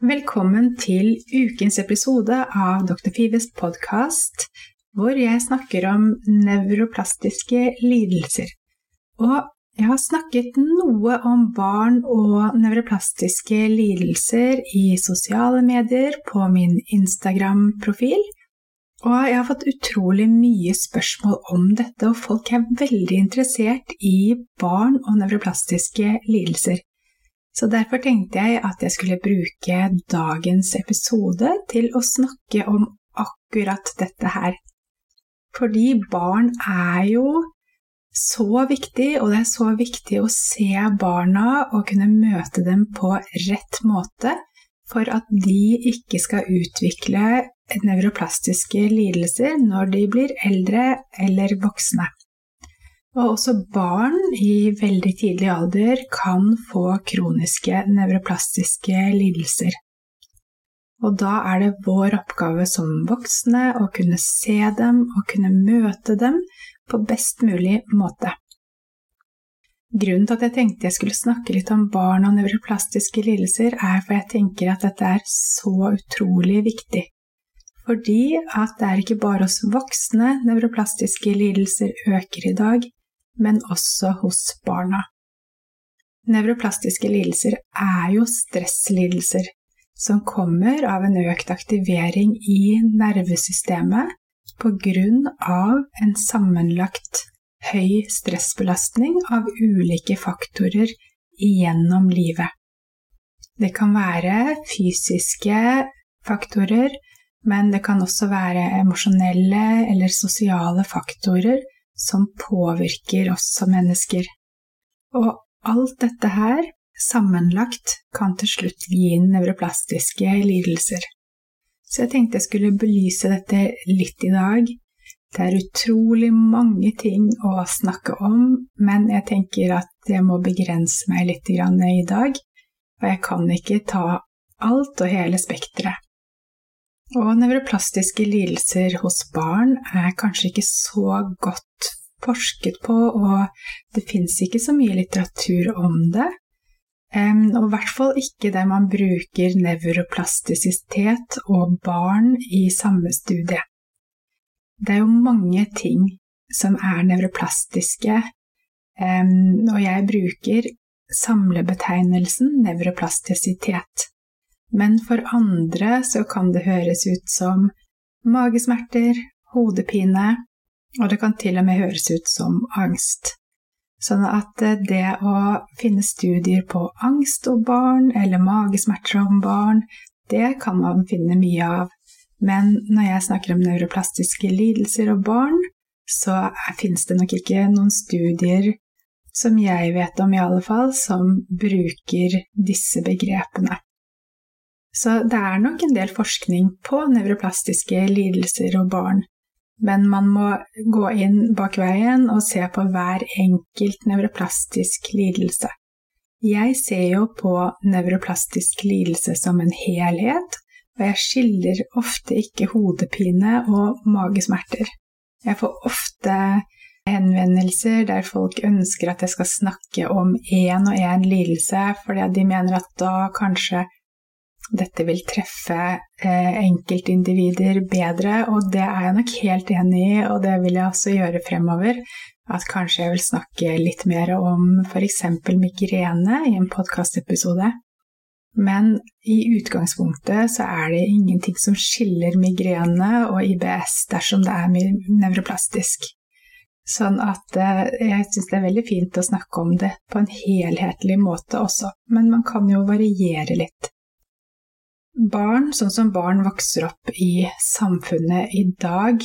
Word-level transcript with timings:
Velkommen 0.00 0.78
til 0.80 1.18
ukens 1.28 1.76
episode 1.76 2.32
av 2.56 2.86
Dr. 2.88 3.10
Fives 3.12 3.50
podkast, 3.52 4.46
hvor 4.96 5.12
jeg 5.12 5.42
snakker 5.44 5.84
om 5.90 6.06
nevroplastiske 6.24 7.74
lidelser. 7.84 8.48
Og 9.20 9.50
jeg 9.76 9.90
har 9.90 10.00
snakket 10.00 10.56
noe 10.56 11.18
om 11.28 11.50
barn 11.52 12.00
og 12.08 12.56
nevroplastiske 12.56 13.60
lidelser 13.74 14.64
i 14.72 14.96
sosiale 14.96 15.60
medier 15.68 16.16
på 16.32 16.48
min 16.48 16.78
Instagram-profil. 16.96 18.24
Og 19.04 19.18
jeg 19.28 19.36
har 19.36 19.48
fått 19.52 19.68
utrolig 19.68 20.30
mye 20.32 20.72
spørsmål 20.80 21.42
om 21.52 21.74
dette, 21.76 22.08
og 22.08 22.16
folk 22.16 22.48
er 22.56 22.64
veldig 22.72 23.20
interessert 23.28 23.98
i 24.00 24.32
barn 24.64 24.96
og 25.04 25.20
nevroplastiske 25.20 26.22
lidelser. 26.24 26.86
Så 27.56 27.66
derfor 27.70 28.00
tenkte 28.02 28.38
jeg 28.38 28.60
at 28.64 28.82
jeg 28.84 28.94
skulle 28.94 29.20
bruke 29.22 29.78
dagens 30.12 30.74
episode 30.78 31.54
til 31.70 31.90
å 31.96 32.02
snakke 32.04 32.66
om 32.70 32.86
akkurat 33.18 33.94
dette 33.98 34.34
her. 34.36 34.54
Fordi 35.56 35.96
barn 36.10 36.52
er 36.70 37.08
jo 37.10 37.24
så 38.14 38.66
viktig, 38.70 39.20
og 39.20 39.32
det 39.32 39.40
er 39.42 39.48
så 39.50 39.70
viktig 39.78 40.20
å 40.22 40.30
se 40.30 40.70
barna 40.98 41.66
og 41.70 41.86
kunne 41.90 42.10
møte 42.10 42.62
dem 42.66 42.86
på 42.94 43.16
rett 43.18 43.82
måte 43.86 44.36
for 44.90 45.06
at 45.14 45.28
de 45.30 45.78
ikke 45.92 46.18
skal 46.22 46.48
utvikle 46.50 47.44
nevroplastiske 47.86 48.88
lidelser 48.90 49.60
når 49.62 49.92
de 49.92 50.06
blir 50.10 50.34
eldre 50.46 50.86
eller 51.22 51.54
voksne. 51.62 52.08
Og 53.18 53.32
også 53.32 53.56
barn 53.74 54.14
i 54.38 54.70
veldig 54.78 55.12
tidlig 55.18 55.48
alder 55.50 56.02
kan 56.14 56.52
få 56.70 56.84
kroniske 57.02 57.82
nevroplastiske 57.90 59.06
lidelser. 59.16 59.74
Og 61.02 61.16
da 61.18 61.40
er 61.50 61.64
det 61.64 61.70
vår 61.86 62.14
oppgave 62.20 62.66
som 62.68 63.00
voksne 63.08 63.72
å 63.80 63.88
kunne 63.94 64.20
se 64.20 64.60
dem 64.78 65.02
og 65.08 65.24
kunne 65.32 65.50
møte 65.50 66.14
dem 66.20 66.38
på 66.90 67.00
best 67.08 67.42
mulig 67.42 67.80
måte. 67.90 68.36
Grunnen 69.90 70.28
til 70.28 70.36
at 70.36 70.44
jeg 70.46 70.54
tenkte 70.54 70.86
jeg 70.86 70.94
skulle 70.94 71.18
snakke 71.18 71.56
litt 71.56 71.70
om 71.74 71.88
barn 71.90 72.28
og 72.28 72.36
nevroplastiske 72.36 73.24
lidelser, 73.26 73.74
er 73.74 74.04
for 74.04 74.14
jeg 74.14 74.28
tenker 74.36 74.70
at 74.70 74.86
dette 74.86 75.08
er 75.16 75.24
så 75.26 75.72
utrolig 75.96 76.60
viktig. 76.68 77.08
Fordi 77.88 78.38
at 78.38 78.76
det 78.78 78.86
er 78.86 79.02
ikke 79.02 79.18
bare 79.18 79.48
hos 79.48 79.64
voksne 79.66 80.36
nevroplastiske 80.46 81.34
lidelser 81.34 81.90
øker 82.06 82.50
i 82.52 82.54
dag, 82.54 82.86
men 83.40 83.60
også 83.72 84.12
hos 84.22 84.42
barna. 84.66 85.02
Nevroplastiske 86.30 87.08
lidelser 87.08 87.56
er 87.72 88.12
jo 88.14 88.26
stresslidelser 88.28 89.48
som 90.00 90.22
kommer 90.24 90.84
av 90.88 91.04
en 91.04 91.16
økt 91.20 91.50
aktivering 91.52 92.36
i 92.38 92.78
nervesystemet 92.84 94.14
på 94.60 94.72
grunn 94.84 95.26
av 95.40 95.80
en 96.04 96.14
sammenlagt 96.20 97.24
høy 97.70 98.06
stressbelastning 98.12 99.18
av 99.32 99.48
ulike 99.60 100.16
faktorer 100.20 100.92
igjennom 101.40 102.08
livet. 102.12 102.48
Det 103.60 103.72
kan 103.76 103.92
være 103.92 104.56
fysiske 104.68 105.60
faktorer, 106.24 106.94
men 107.44 107.68
det 107.72 107.82
kan 107.84 108.00
også 108.04 108.28
være 108.30 108.64
emosjonelle 108.80 109.66
eller 109.92 110.12
sosiale 110.12 110.84
faktorer 110.88 111.60
som 112.00 112.26
påvirker 112.48 113.30
oss 113.34 113.50
som 113.58 113.72
mennesker. 113.74 114.26
Og 115.16 115.30
alt 115.68 115.96
dette 116.00 116.32
her 116.32 116.64
sammenlagt 117.00 117.96
kan 118.16 118.36
til 118.40 118.50
slutt 118.54 118.86
gi 118.92 119.16
nevroplastiske 119.22 120.36
lidelser. 120.44 121.04
Så 121.90 122.04
jeg 122.04 122.12
tenkte 122.12 122.38
jeg 122.38 122.46
skulle 122.46 122.76
belyse 122.78 123.30
dette 123.32 123.64
litt 123.90 124.24
i 124.26 124.32
dag. 124.34 124.68
Det 125.30 125.46
er 125.46 125.58
utrolig 125.58 126.30
mange 126.34 126.90
ting 126.98 127.28
å 127.46 127.64
snakke 127.66 128.16
om, 128.26 128.66
men 128.82 129.08
jeg 129.10 129.26
tenker 129.28 129.76
at 129.78 130.10
jeg 130.10 130.24
må 130.26 130.40
begrense 130.42 131.10
meg 131.10 131.28
litt 131.28 131.50
i 131.50 131.58
dag. 132.06 132.38
Og 133.00 133.08
jeg 133.08 133.20
kan 133.24 133.50
ikke 133.54 133.80
ta 133.86 134.04
alt 134.60 135.02
og 135.02 135.10
hele 135.10 135.38
spekteret. 135.40 136.09
Og 137.18 137.32
nevroplastiske 137.40 138.22
lidelser 138.22 139.00
hos 139.02 139.24
barn 139.34 139.72
er 139.98 140.12
kanskje 140.18 140.52
ikke 140.52 140.62
så 140.62 141.22
godt 141.42 141.88
forsket 142.22 142.76
på, 142.84 142.94
og 142.94 143.48
det 143.96 144.04
fins 144.06 144.36
ikke 144.44 144.60
så 144.62 144.74
mye 144.76 144.94
litteratur 145.00 145.72
om 145.74 145.96
det. 146.14 146.28
Og 147.16 147.64
i 147.64 147.70
hvert 147.72 147.90
fall 147.96 148.20
ikke 148.20 148.52
der 148.54 148.68
man 148.70 148.86
bruker 148.92 149.56
nevroplastisitet 149.58 151.40
og 151.48 151.80
barn 151.82 152.36
i 152.38 152.68
samme 152.70 153.10
studie. 153.16 153.58
Det 154.78 154.94
er 154.94 155.02
jo 155.02 155.10
mange 155.10 155.66
ting 155.74 156.06
som 156.54 156.78
er 156.78 157.02
nevroplastiske, 157.08 158.20
og 159.00 159.80
jeg 159.82 160.06
bruker 160.12 160.70
samlebetegnelsen 161.24 162.54
nevroplastisitet. 162.62 164.06
Men 164.72 164.98
for 165.02 165.22
andre 165.34 166.02
så 166.06 166.24
kan 166.24 166.52
det 166.54 166.66
høres 166.66 167.06
ut 167.06 167.26
som 167.30 167.68
magesmerter, 168.24 169.18
hodepine, 169.54 170.36
og 171.00 171.10
det 171.10 171.20
kan 171.22 171.36
til 171.38 171.58
og 171.58 171.66
med 171.66 171.80
høres 171.80 172.10
ut 172.10 172.28
som 172.30 172.64
angst. 172.78 173.34
Sånn 174.00 174.24
at 174.24 174.62
eh, 174.64 174.78
det 174.88 175.18
å 175.20 175.60
finne 175.80 176.02
studier 176.06 176.64
på 176.68 176.86
angst 177.04 177.48
og 177.50 177.64
barn, 177.68 178.10
eller 178.16 178.42
magesmerter 178.42 179.20
om 179.20 179.42
barn, 179.44 179.82
det 180.30 180.56
kan 180.62 180.78
man 180.80 181.04
finne 181.10 181.36
mye 181.38 181.66
av. 181.82 181.90
Men 182.40 182.72
når 182.88 183.10
jeg 183.10 183.26
snakker 183.26 183.54
om 183.54 183.64
neuroplastiske 183.64 184.48
lidelser 184.48 185.12
og 185.12 185.26
barn, 185.26 185.58
så 186.10 186.48
finnes 186.78 187.04
det 187.06 187.18
nok 187.18 187.34
ikke 187.36 187.66
noen 187.70 187.92
studier 187.92 188.72
som 189.36 189.58
jeg 189.60 189.92
vet 189.94 190.22
om 190.24 190.32
i 190.34 190.40
alle 190.42 190.62
fall, 190.64 190.94
som 190.96 191.36
bruker 191.60 192.40
disse 192.56 193.02
begrepene. 193.06 193.78
Så 194.96 195.20
det 195.30 195.38
er 195.38 195.60
nok 195.62 195.82
en 195.86 195.94
del 195.94 196.10
forskning 196.10 196.72
på 196.86 197.04
nevroplastiske 197.12 198.06
lidelser 198.10 198.74
og 198.80 198.88
barn, 198.90 199.20
men 199.78 200.08
man 200.10 200.26
må 200.28 200.48
gå 200.92 201.12
inn 201.26 201.52
bak 201.56 201.78
veien 201.78 202.26
og 202.32 202.42
se 202.42 202.64
på 202.74 202.88
hver 202.90 203.22
enkelt 203.38 204.08
nevroplastisk 204.10 205.12
lidelse. 205.14 205.70
Jeg 206.40 206.74
ser 206.80 207.04
jo 207.04 207.26
på 207.36 207.52
nevroplastisk 207.84 208.82
lidelse 208.88 209.36
som 209.36 209.60
en 209.60 209.72
helhet, 209.76 210.58
og 210.98 211.06
jeg 211.06 211.20
skiller 211.22 211.82
ofte 212.00 212.38
ikke 212.40 212.70
hodepine 212.72 213.60
og 213.68 214.02
magesmerter. 214.08 214.88
Jeg 215.44 215.56
får 215.60 215.86
ofte 215.88 216.36
henvendelser 217.08 218.04
der 218.08 218.26
folk 218.26 218.60
ønsker 218.64 219.12
at 219.12 219.22
jeg 219.24 219.34
skal 219.34 219.48
snakke 219.48 220.08
om 220.12 220.34
én 220.52 220.88
og 220.88 220.96
én 220.96 221.24
lidelse, 221.24 221.94
fordi 222.04 222.26
de 222.34 222.44
mener 222.44 222.80
at 222.80 222.90
da 223.00 223.30
kanskje 223.36 223.86
dette 224.70 225.04
vil 225.08 225.20
treffe 225.26 225.78
eh, 226.22 226.58
enkeltindivider 226.62 227.80
bedre, 227.90 228.44
og 228.52 228.68
det 228.72 228.84
er 228.84 229.06
jeg 229.08 229.16
nok 229.16 229.32
helt 229.42 229.72
enig 229.74 230.02
i, 230.04 230.18
og 230.28 230.42
det 230.44 230.56
vil 230.62 230.76
jeg 230.78 230.86
også 230.86 231.14
gjøre 231.16 231.42
fremover. 231.46 232.02
At 232.50 232.66
kanskje 232.70 233.04
jeg 233.04 233.14
vil 233.14 233.24
snakke 233.24 233.76
litt 233.78 234.04
mer 234.10 234.34
om 234.36 234.82
f.eks. 234.84 235.22
migrene 235.54 236.42
i 236.50 236.56
en 236.58 236.68
podkastepisode. 236.70 237.72
Men 238.58 238.96
i 239.22 239.36
utgangspunktet 239.56 240.50
så 240.50 240.66
er 240.66 240.88
det 240.90 241.04
ingenting 241.06 241.58
som 241.58 241.76
skiller 241.78 242.34
migrene 242.38 243.28
og 243.28 243.44
IBS 243.46 244.08
dersom 244.10 244.42
det 244.46 244.56
er 244.56 244.72
nevroplastisk. 245.22 246.08
Sånn 246.90 247.20
at 247.22 247.56
eh, 247.58 247.86
jeg 248.02 248.26
syns 248.32 248.50
det 248.50 248.58
er 248.58 248.66
veldig 248.66 248.84
fint 248.86 249.18
å 249.20 249.26
snakke 249.26 249.62
om 249.62 249.76
det 249.78 249.92
på 250.10 250.18
en 250.22 250.30
helhetlig 250.30 251.20
måte 251.22 251.62
også, 251.62 251.92
men 252.10 252.30
man 252.32 252.42
kan 252.46 252.66
jo 252.70 252.82
variere 252.88 253.58
litt. 253.58 253.92
Barn, 255.18 255.72
sånn 255.74 255.90
som 255.90 256.12
barn 256.14 256.44
vokser 256.46 256.86
opp 256.86 257.10
i 257.10 257.42
samfunnet 257.64 258.54
i 258.54 258.62
dag, 258.78 259.24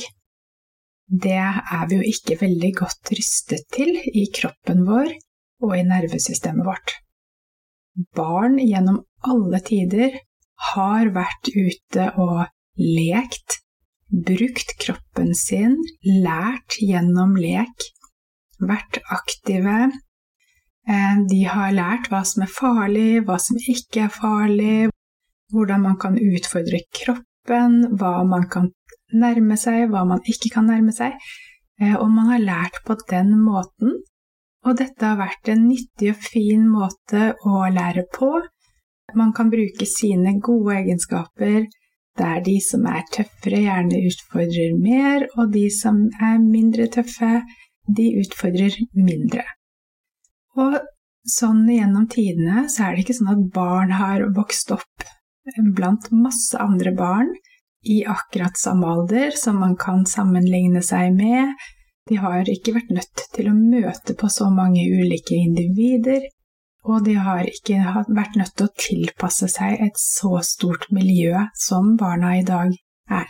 det 1.06 1.38
er 1.38 1.84
vi 1.86 2.00
jo 2.00 2.06
ikke 2.10 2.38
veldig 2.40 2.72
godt 2.80 3.12
rystet 3.14 3.68
til 3.70 3.92
i 3.94 4.26
kroppen 4.34 4.82
vår 4.88 5.12
og 5.62 5.76
i 5.76 5.84
nervesystemet 5.86 6.66
vårt. 6.66 6.96
Barn 8.18 8.58
gjennom 8.58 9.04
alle 9.30 9.60
tider 9.64 10.18
har 10.72 11.12
vært 11.14 11.52
ute 11.54 12.08
og 12.18 12.42
lekt, 12.82 13.60
brukt 14.10 14.74
kroppen 14.82 15.32
sin, 15.38 15.78
lært 16.02 16.80
gjennom 16.82 17.38
lek, 17.38 17.86
vært 18.58 18.98
aktive. 19.14 19.78
Eh, 20.90 21.16
de 21.30 21.40
har 21.46 21.72
lært 21.78 22.10
hva 22.10 22.24
som 22.26 22.42
er 22.42 22.52
farlig, 22.52 23.22
hva 23.22 23.38
som 23.40 23.56
ikke 23.62 24.08
er 24.08 24.12
farlig, 24.12 24.90
hvordan 25.52 25.82
man 25.82 25.96
kan 26.00 26.18
utfordre 26.18 26.80
kroppen, 26.94 27.78
hva 27.98 28.24
man 28.26 28.48
kan 28.50 28.70
nærme 29.14 29.56
seg, 29.60 29.86
hva 29.90 30.04
man 30.08 30.22
ikke 30.26 30.50
kan 30.56 30.66
nærme 30.70 30.94
seg. 30.94 31.14
Eh, 31.80 31.94
og 31.94 32.08
man 32.10 32.32
har 32.32 32.42
lært 32.42 32.82
på 32.86 32.96
den 33.10 33.34
måten. 33.40 33.96
Og 34.66 34.78
dette 34.80 35.06
har 35.06 35.18
vært 35.20 35.52
en 35.52 35.66
nyttig 35.68 36.10
og 36.10 36.22
fin 36.24 36.66
måte 36.68 37.32
å 37.46 37.66
lære 37.70 38.06
på. 38.14 38.32
Man 39.14 39.32
kan 39.36 39.50
bruke 39.52 39.86
sine 39.86 40.38
gode 40.42 40.80
egenskaper 40.80 41.66
der 42.16 42.40
de 42.40 42.56
som 42.64 42.86
er 42.88 43.04
tøffere, 43.12 43.60
gjerne 43.60 44.00
utfordrer 44.08 44.72
mer, 44.80 45.26
og 45.36 45.52
de 45.52 45.66
som 45.70 46.06
er 46.16 46.38
mindre 46.40 46.88
tøffe, 46.88 47.42
de 47.86 48.06
utfordrer 48.22 48.78
mindre. 48.96 49.44
Og 50.56 50.78
sånn 51.28 51.66
gjennom 51.68 52.06
tidene 52.10 52.64
så 52.72 52.86
er 52.86 52.96
det 52.96 53.04
ikke 53.04 53.18
sånn 53.18 53.34
at 53.34 53.44
barn 53.52 53.92
har 53.98 54.24
vokst 54.34 54.72
opp 54.74 55.06
blant 55.76 56.10
masse 56.10 56.58
andre 56.58 56.92
barn 56.96 57.32
i 57.86 58.02
akkurat 58.06 58.58
samme 58.58 58.86
alder 58.86 59.30
som 59.30 59.60
man 59.62 59.76
kan 59.78 60.06
sammenligne 60.06 60.82
seg 60.82 61.14
med. 61.14 61.52
De 62.08 62.18
har 62.22 62.48
ikke 62.50 62.74
vært 62.76 62.90
nødt 62.94 63.22
til 63.34 63.50
å 63.50 63.54
møte 63.56 64.14
på 64.18 64.30
så 64.30 64.48
mange 64.50 64.84
ulike 64.86 65.34
individer, 65.38 66.26
og 66.86 67.06
de 67.06 67.16
har 67.18 67.46
ikke 67.50 67.80
vært 68.14 68.36
nødt 68.38 68.54
til 68.58 68.68
å 68.68 68.74
tilpasse 68.78 69.48
seg 69.50 69.80
et 69.86 69.98
så 69.98 70.38
stort 70.46 70.86
miljø 70.94 71.46
som 71.58 71.96
barna 71.98 72.36
i 72.38 72.44
dag 72.46 72.74
er. 73.10 73.26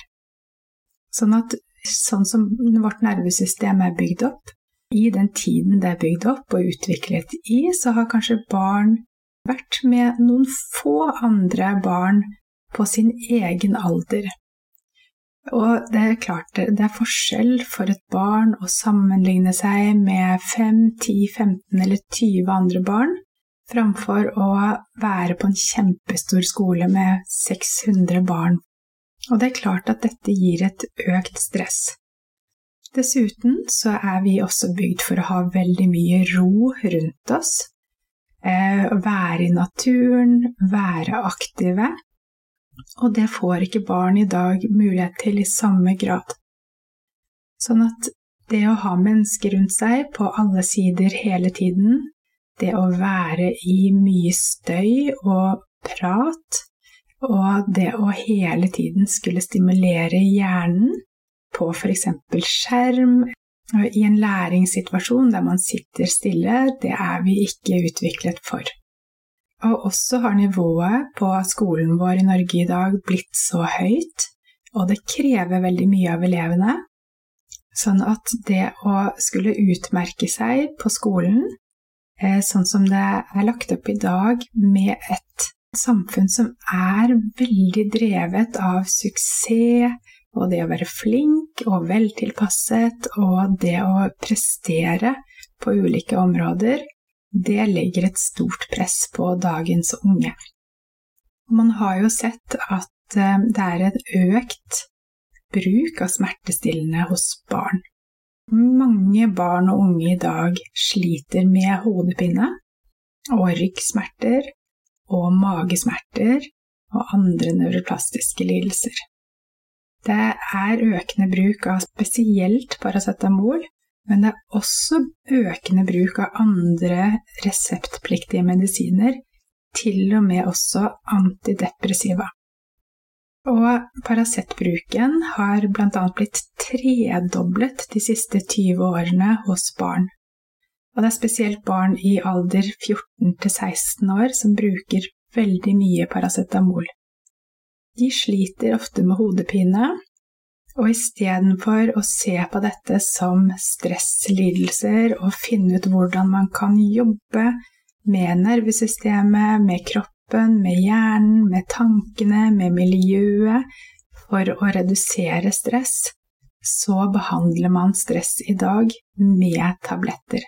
Sånn 1.13 1.33
at 1.37 1.57
sånn 1.87 2.27
som 2.29 2.45
vårt 2.83 3.05
nervesystem 3.05 3.81
er 3.85 3.97
bygd 3.97 4.27
opp, 4.29 4.53
i 4.95 5.09
den 5.11 5.33
tiden 5.35 5.81
det 5.83 5.95
er 5.95 6.03
bygd 6.03 6.27
opp 6.31 6.55
og 6.55 6.69
utviklet 6.73 7.33
i, 7.43 7.63
så 7.75 7.95
har 7.97 8.11
kanskje 8.11 8.43
barn 8.53 8.99
vært 9.49 9.83
med 9.85 10.19
noen 10.23 10.47
få 10.77 11.11
andre 11.25 11.77
barn 11.85 12.23
på 12.77 12.87
sin 12.89 13.13
egen 13.31 13.77
alder. 13.77 14.29
Og 15.55 15.87
det 15.93 16.03
er 16.03 16.19
klart 16.19 16.59
det 16.59 16.83
er 16.83 16.91
forskjell 16.91 17.61
for 17.71 17.91
et 17.91 18.03
barn 18.11 18.57
å 18.59 18.71
sammenligne 18.71 19.53
seg 19.55 19.95
med 20.01 20.43
5, 20.43 20.81
10, 20.99 21.29
15 21.37 21.85
eller 21.85 22.03
20 22.11 22.51
andre 22.51 22.83
barn, 22.87 23.15
framfor 23.71 24.33
å 24.35 24.49
være 25.03 25.37
på 25.39 25.51
en 25.51 25.61
kjempestor 25.61 26.43
skole 26.47 26.89
med 26.91 27.23
600 27.31 28.25
barn. 28.27 28.59
Og 29.31 29.39
det 29.39 29.51
er 29.51 29.61
klart 29.61 29.91
at 29.91 30.03
dette 30.07 30.35
gir 30.35 30.67
et 30.67 30.87
økt 31.07 31.39
stress. 31.39 31.95
Dessuten 32.95 33.65
så 33.71 33.97
er 33.99 34.23
vi 34.25 34.39
også 34.43 34.73
bygd 34.75 35.03
for 35.05 35.21
å 35.21 35.29
ha 35.31 35.41
veldig 35.55 35.89
mye 35.91 36.21
ro 36.33 36.73
rundt 36.83 37.35
oss. 37.39 37.59
Eh, 38.47 38.85
være 39.03 39.49
i 39.49 39.51
naturen, 39.51 40.37
være 40.71 41.23
aktive. 41.27 41.89
Og 43.03 43.15
det 43.17 43.27
får 43.33 43.65
ikke 43.67 43.87
barn 43.89 44.19
i 44.21 44.27
dag 44.29 44.63
mulighet 44.71 45.17
til 45.23 45.41
i 45.43 45.49
samme 45.49 45.97
grad. 45.99 46.37
Sånn 47.63 47.83
at 47.89 48.11
det 48.53 48.63
å 48.71 48.77
ha 48.85 48.93
mennesker 49.01 49.57
rundt 49.57 49.75
seg 49.75 50.13
på 50.15 50.29
alle 50.39 50.63
sider 50.67 51.17
hele 51.25 51.51
tiden, 51.51 52.05
det 52.61 52.77
å 52.79 52.87
være 52.95 53.51
i 53.67 53.91
mye 53.97 54.33
støy 54.37 55.11
og 55.25 55.65
prat, 55.89 56.63
og 57.27 57.67
det 57.75 57.91
å 57.99 58.13
hele 58.15 58.69
tiden 58.71 59.09
skulle 59.11 59.43
stimulere 59.43 60.21
hjernen 60.21 60.95
på 61.57 61.73
f.eks. 61.73 62.07
skjerm 62.45 63.25
i 63.75 64.03
en 64.07 64.19
læringssituasjon 64.23 65.33
der 65.35 65.43
man 65.43 65.59
sitter 65.59 66.07
stille, 66.07 66.59
det 66.83 66.93
er 66.93 67.23
vi 67.25 67.41
ikke 67.47 67.81
utviklet 67.89 68.39
for. 68.47 68.63
Og 69.67 69.87
også 69.89 70.21
har 70.23 70.35
nivået 70.39 71.09
på 71.19 71.31
skolen 71.49 71.97
vår 71.99 72.21
i 72.21 72.27
Norge 72.29 72.61
i 72.63 72.69
dag 72.69 72.99
blitt 73.07 73.33
så 73.35 73.65
høyt, 73.79 74.29
og 74.77 74.89
det 74.91 75.01
krever 75.09 75.65
veldig 75.65 75.89
mye 75.89 76.13
av 76.15 76.27
elevene. 76.29 76.77
Sånn 77.77 78.01
at 78.05 78.33
det 78.49 78.71
å 78.89 79.11
skulle 79.21 79.57
utmerke 79.57 80.29
seg 80.31 80.77
på 80.81 80.93
skolen, 80.93 81.43
eh, 82.21 82.41
sånn 82.41 82.65
som 82.69 82.85
det 82.89 83.07
er 83.25 83.49
lagt 83.49 83.73
opp 83.73 83.89
i 83.89 83.99
dag, 84.01 84.45
med 84.55 84.95
et 85.11 85.51
samfunn 85.77 86.29
som 86.33 86.53
er 86.73 87.13
veldig 87.41 87.89
drevet 87.93 88.57
av 88.61 88.85
suksess, 88.89 89.97
og 90.37 90.51
det 90.53 90.61
å 90.65 90.69
være 90.71 90.89
flink 90.89 91.65
og 91.67 91.89
veltilpasset 91.89 93.09
og 93.17 93.57
det 93.63 93.79
å 93.83 94.09
prestere 94.21 95.15
på 95.63 95.73
ulike 95.73 96.19
områder, 96.21 96.85
det 97.33 97.65
legger 97.71 98.09
et 98.09 98.21
stort 98.21 98.69
press 98.73 99.07
på 99.13 99.33
dagens 99.41 99.95
unge. 100.03 100.35
Man 101.53 101.73
har 101.81 102.03
jo 102.03 102.11
sett 102.13 102.57
at 102.59 103.17
eh, 103.17 103.41
det 103.55 103.67
er 103.67 103.85
en 103.89 104.37
økt 104.37 104.87
bruk 105.55 106.01
av 106.03 106.11
smertestillende 106.13 107.07
hos 107.11 107.29
barn. 107.51 107.83
Mange 108.53 109.27
barn 109.35 109.71
og 109.73 109.83
unge 109.83 110.13
i 110.13 110.21
dag 110.21 110.59
sliter 110.79 111.47
med 111.49 111.83
hodepine 111.85 112.53
og 113.35 113.49
ryggsmerter 113.59 114.53
og 115.17 115.33
magesmerter 115.35 116.47
og 116.95 117.15
andre 117.17 117.55
nevroplastiske 117.59 118.47
lidelser. 118.47 118.95
Det 120.07 120.25
er 120.55 120.83
økende 120.87 121.27
bruk 121.33 121.67
av 121.73 121.81
spesielt 121.83 122.77
paracetamol, 122.83 123.65
men 124.07 124.23
det 124.23 124.31
er 124.31 124.59
også 124.59 125.01
økende 125.35 125.83
bruk 125.89 126.21
av 126.23 126.37
andre 126.45 127.09
reseptpliktige 127.43 128.45
medisiner, 128.47 129.17
til 129.75 130.15
og 130.15 130.23
med 130.29 130.47
også 130.47 130.85
antidepressiva. 131.17 132.29
Og 133.51 134.03
Paracet-bruken 134.07 135.19
har 135.37 135.67
bl.a. 135.75 136.05
blitt 136.19 136.41
tredoblet 136.63 137.85
de 137.93 138.03
siste 138.03 138.41
20 138.43 138.83
årene 138.87 139.37
hos 139.47 139.69
barn. 139.79 140.09
Og 140.95 141.03
det 141.03 141.11
er 141.11 141.19
spesielt 141.19 141.65
barn 141.67 141.99
i 141.99 142.17
alder 142.19 142.67
14 142.87 143.35
16 143.43 144.15
år 144.17 144.35
som 144.39 144.55
bruker 144.59 145.11
veldig 145.37 145.75
mye 145.79 146.07
paracetamol 146.11 146.87
de 147.99 148.11
sliter 148.13 148.77
ofte 148.77 149.05
med 149.07 149.19
hodepine, 149.21 149.95
og 150.77 150.91
istedenfor 150.93 151.95
å 151.97 152.03
se 152.05 152.37
på 152.53 152.61
dette 152.61 152.99
som 153.01 153.47
stresslidelser 153.61 155.17
og 155.17 155.33
finne 155.33 155.79
ut 155.79 155.89
hvordan 155.89 156.29
man 156.29 156.51
kan 156.53 156.77
jobbe 156.77 157.49
med 158.07 158.43
nervesystemet, 158.45 159.65
med 159.65 159.87
kroppen, 159.89 160.61
med 160.63 160.77
hjernen, 160.79 161.47
med 161.49 161.65
tankene, 161.73 162.51
med 162.55 162.77
miljøet 162.77 163.65
for 164.27 164.53
å 164.53 164.69
redusere 164.77 165.53
stress, 165.55 166.13
så 166.61 167.09
behandler 167.15 167.73
man 167.73 167.95
stress 167.95 168.41
i 168.45 168.55
dag 168.59 168.93
med 169.17 169.81
tabletter. 169.87 170.45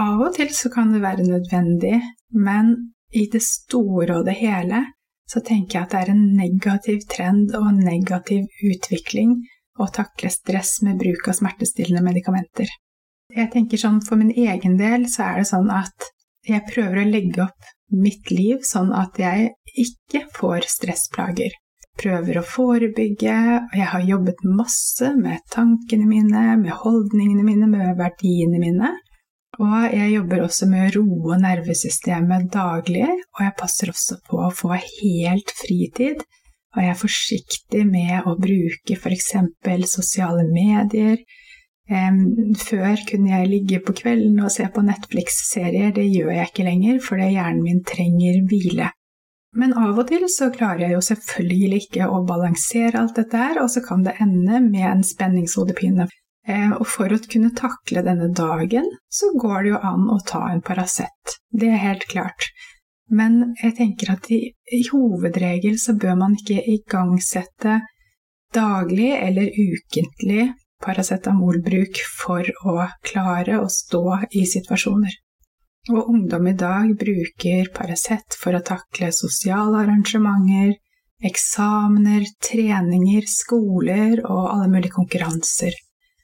Av 0.00 0.20
og 0.20 0.34
til 0.36 0.50
så 0.54 0.70
kan 0.72 0.92
det 0.92 1.02
være 1.02 1.26
nødvendig, 1.26 1.98
men 2.36 2.74
i 3.10 3.26
det 3.30 3.42
store 3.42 4.20
og 4.20 4.28
det 4.28 4.36
hele 4.38 4.84
så 5.30 5.42
tenker 5.46 5.78
jeg 5.78 5.86
at 5.86 5.94
det 5.94 6.02
er 6.02 6.12
en 6.14 6.24
negativ 6.36 7.02
trend 7.10 7.54
og 7.54 7.68
en 7.70 7.82
negativ 7.86 8.46
utvikling 8.66 9.36
å 9.80 9.86
takle 9.94 10.30
stress 10.34 10.80
med 10.86 10.98
bruk 11.00 11.28
av 11.30 11.38
smertestillende 11.38 12.02
medikamenter. 12.04 12.70
Jeg 13.30 13.52
tenker 13.52 13.78
sånn 13.78 14.00
For 14.02 14.18
min 14.18 14.32
egen 14.34 14.74
del 14.80 15.06
så 15.10 15.28
er 15.28 15.40
det 15.40 15.50
sånn 15.52 15.70
at 15.70 16.10
jeg 16.48 16.66
prøver 16.66 17.02
å 17.02 17.08
legge 17.08 17.44
opp 17.44 17.68
mitt 17.94 18.30
liv 18.32 18.64
sånn 18.66 18.90
at 18.96 19.18
jeg 19.20 19.52
ikke 19.78 20.24
får 20.34 20.66
stressplager. 20.70 21.54
Prøver 22.00 22.40
å 22.40 22.46
forebygge, 22.46 23.36
og 23.60 23.76
jeg 23.76 23.88
har 23.92 24.06
jobbet 24.08 24.42
masse 24.48 25.10
med 25.18 25.42
tankene 25.52 26.06
mine, 26.08 26.44
med 26.62 26.72
holdningene 26.82 27.44
mine, 27.44 27.68
med 27.68 27.98
verdiene 27.98 28.60
mine. 28.62 28.94
Og 29.58 29.92
jeg 29.92 30.12
jobber 30.14 30.44
også 30.44 30.68
med 30.70 30.86
å 30.86 31.00
roe 31.00 31.38
nervesystemet 31.42 32.46
daglig, 32.54 33.08
og 33.34 33.42
jeg 33.42 33.56
passer 33.58 33.90
også 33.90 34.20
på 34.28 34.38
å 34.46 34.52
få 34.54 34.76
helt 34.78 35.50
fritid. 35.58 36.22
Og 36.76 36.84
jeg 36.84 36.92
er 36.92 37.00
forsiktig 37.00 37.82
med 37.88 38.28
å 38.30 38.36
bruke 38.38 38.94
f.eks. 38.94 39.32
sosiale 39.90 40.46
medier. 40.46 41.18
Før 41.90 43.02
kunne 43.08 43.32
jeg 43.32 43.50
ligge 43.50 43.80
på 43.82 43.96
kvelden 43.98 44.38
og 44.44 44.52
se 44.54 44.68
på 44.70 44.84
Netflix-serier, 44.86 45.90
det 45.96 46.06
gjør 46.06 46.30
jeg 46.36 46.52
ikke 46.52 46.66
lenger, 46.68 47.00
fordi 47.02 47.32
hjernen 47.34 47.64
min 47.66 47.82
trenger 47.82 48.38
hvile. 48.46 48.92
Men 49.58 49.74
av 49.74 49.98
og 49.98 50.06
til 50.06 50.28
så 50.30 50.52
klarer 50.54 50.84
jeg 50.84 50.94
jo 50.94 51.02
selvfølgelig 51.02 51.80
ikke 51.82 52.06
å 52.06 52.22
balansere 52.28 53.00
alt 53.00 53.16
dette 53.18 53.40
her, 53.40 53.58
og 53.64 53.70
så 53.74 53.82
kan 53.82 54.06
det 54.06 54.14
ende 54.22 54.62
med 54.62 54.86
en 54.86 55.02
spenningshodepine. 55.02 56.06
Eh, 56.50 56.72
og 56.74 56.86
for 56.88 57.12
å 57.12 57.20
kunne 57.30 57.52
takle 57.56 58.02
denne 58.06 58.30
dagen, 58.34 58.88
så 59.12 59.30
går 59.38 59.62
det 59.62 59.72
jo 59.74 59.80
an 59.92 60.08
å 60.10 60.18
ta 60.26 60.46
en 60.50 60.62
Paracet. 60.64 61.38
Det 61.50 61.68
er 61.70 61.84
helt 61.84 62.06
klart. 62.10 62.50
Men 63.10 63.54
jeg 63.60 63.76
tenker 63.78 64.12
at 64.14 64.28
i, 64.30 64.40
i 64.70 64.82
hovedregel 64.88 65.78
så 65.82 65.96
bør 65.98 66.18
man 66.18 66.36
ikke 66.38 66.62
igangsette 66.74 67.80
daglig 68.54 69.10
eller 69.16 69.50
ukentlig 69.50 70.52
paracetamolbruk 70.82 71.98
for 72.18 72.46
å 72.66 72.86
klare 73.06 73.58
å 73.60 73.66
stå 73.70 74.04
i 74.38 74.46
situasjoner. 74.48 75.18
Og 75.90 76.10
ungdom 76.12 76.46
i 76.50 76.56
dag 76.58 76.94
bruker 76.98 77.70
Paracet 77.74 78.36
for 78.38 78.56
å 78.56 78.62
takle 78.64 79.10
sosiale 79.16 79.82
arrangementer, 79.84 80.74
eksamener, 81.24 82.26
treninger, 82.42 83.26
skoler 83.28 84.22
og 84.24 84.50
alle 84.54 84.70
mulige 84.72 84.96
konkurranser. 84.96 85.74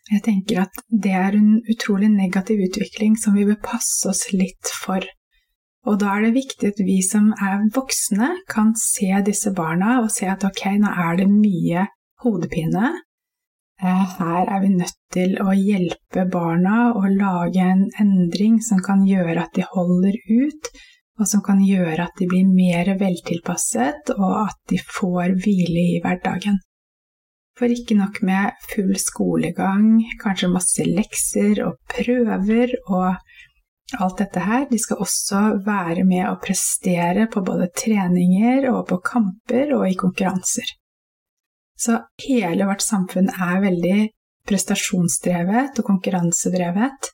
Jeg 0.07 0.23
tenker 0.23 0.63
at 0.63 0.83
det 0.87 1.15
er 1.19 1.35
en 1.35 1.57
utrolig 1.67 2.09
negativ 2.13 2.61
utvikling 2.69 3.17
som 3.19 3.35
vi 3.35 3.47
bør 3.49 3.59
passe 3.65 4.07
oss 4.11 4.29
litt 4.33 4.71
for. 4.71 5.03
Og 5.87 5.99
da 6.03 6.17
er 6.17 6.27
det 6.27 6.37
viktig 6.37 6.71
at 6.73 6.83
vi 6.83 7.01
som 7.03 7.33
er 7.35 7.67
voksne, 7.75 8.33
kan 8.51 8.73
se 8.79 9.11
disse 9.27 9.53
barna 9.55 10.01
og 10.03 10.11
se 10.15 10.29
at 10.31 10.47
ok, 10.47 10.65
nå 10.83 10.93
er 11.07 11.21
det 11.21 11.29
mye 11.31 11.87
hodepine. 12.23 12.93
Eh, 13.83 14.05
her 14.19 14.49
er 14.49 14.63
vi 14.63 14.73
nødt 14.73 14.99
til 15.13 15.37
å 15.43 15.53
hjelpe 15.55 16.25
barna 16.33 16.93
og 16.97 17.11
lage 17.13 17.63
en 17.63 17.85
endring 18.03 18.61
som 18.65 18.81
kan 18.83 19.05
gjøre 19.07 19.43
at 19.43 19.59
de 19.59 19.67
holder 19.69 20.17
ut, 20.31 20.71
og 21.21 21.29
som 21.29 21.43
kan 21.45 21.61
gjøre 21.65 22.07
at 22.07 22.17
de 22.19 22.29
blir 22.31 22.49
mer 22.49 22.95
veltilpasset, 23.01 24.15
og 24.17 24.33
at 24.47 24.59
de 24.73 24.81
får 24.81 25.37
hvile 25.45 25.85
i 25.97 26.01
hverdagen. 26.05 26.59
For 27.57 27.73
ikke 27.73 27.97
nok 27.97 28.21
med 28.27 28.53
full 28.69 28.93
skolegang, 29.01 30.03
kanskje 30.21 30.53
masse 30.53 30.85
lekser 30.85 31.63
og 31.65 31.79
prøver 31.89 32.75
og 32.85 33.15
alt 33.97 34.19
dette 34.21 34.43
her. 34.45 34.67
De 34.69 34.79
skal 34.81 35.01
også 35.01 35.43
være 35.65 36.05
med 36.05 36.27
å 36.29 36.37
prestere 36.43 37.29
på 37.33 37.41
både 37.47 37.71
treninger 37.77 38.69
og 38.73 38.83
på 38.91 39.01
kamper 39.07 39.73
og 39.79 39.87
i 39.89 39.97
konkurranser. 39.97 40.69
Så 41.77 41.99
hele 42.25 42.69
vårt 42.69 42.85
samfunn 42.85 43.29
er 43.33 43.61
veldig 43.65 43.99
prestasjonsdrevet 44.49 45.81
og 45.81 45.89
konkurransedrevet. 45.89 47.13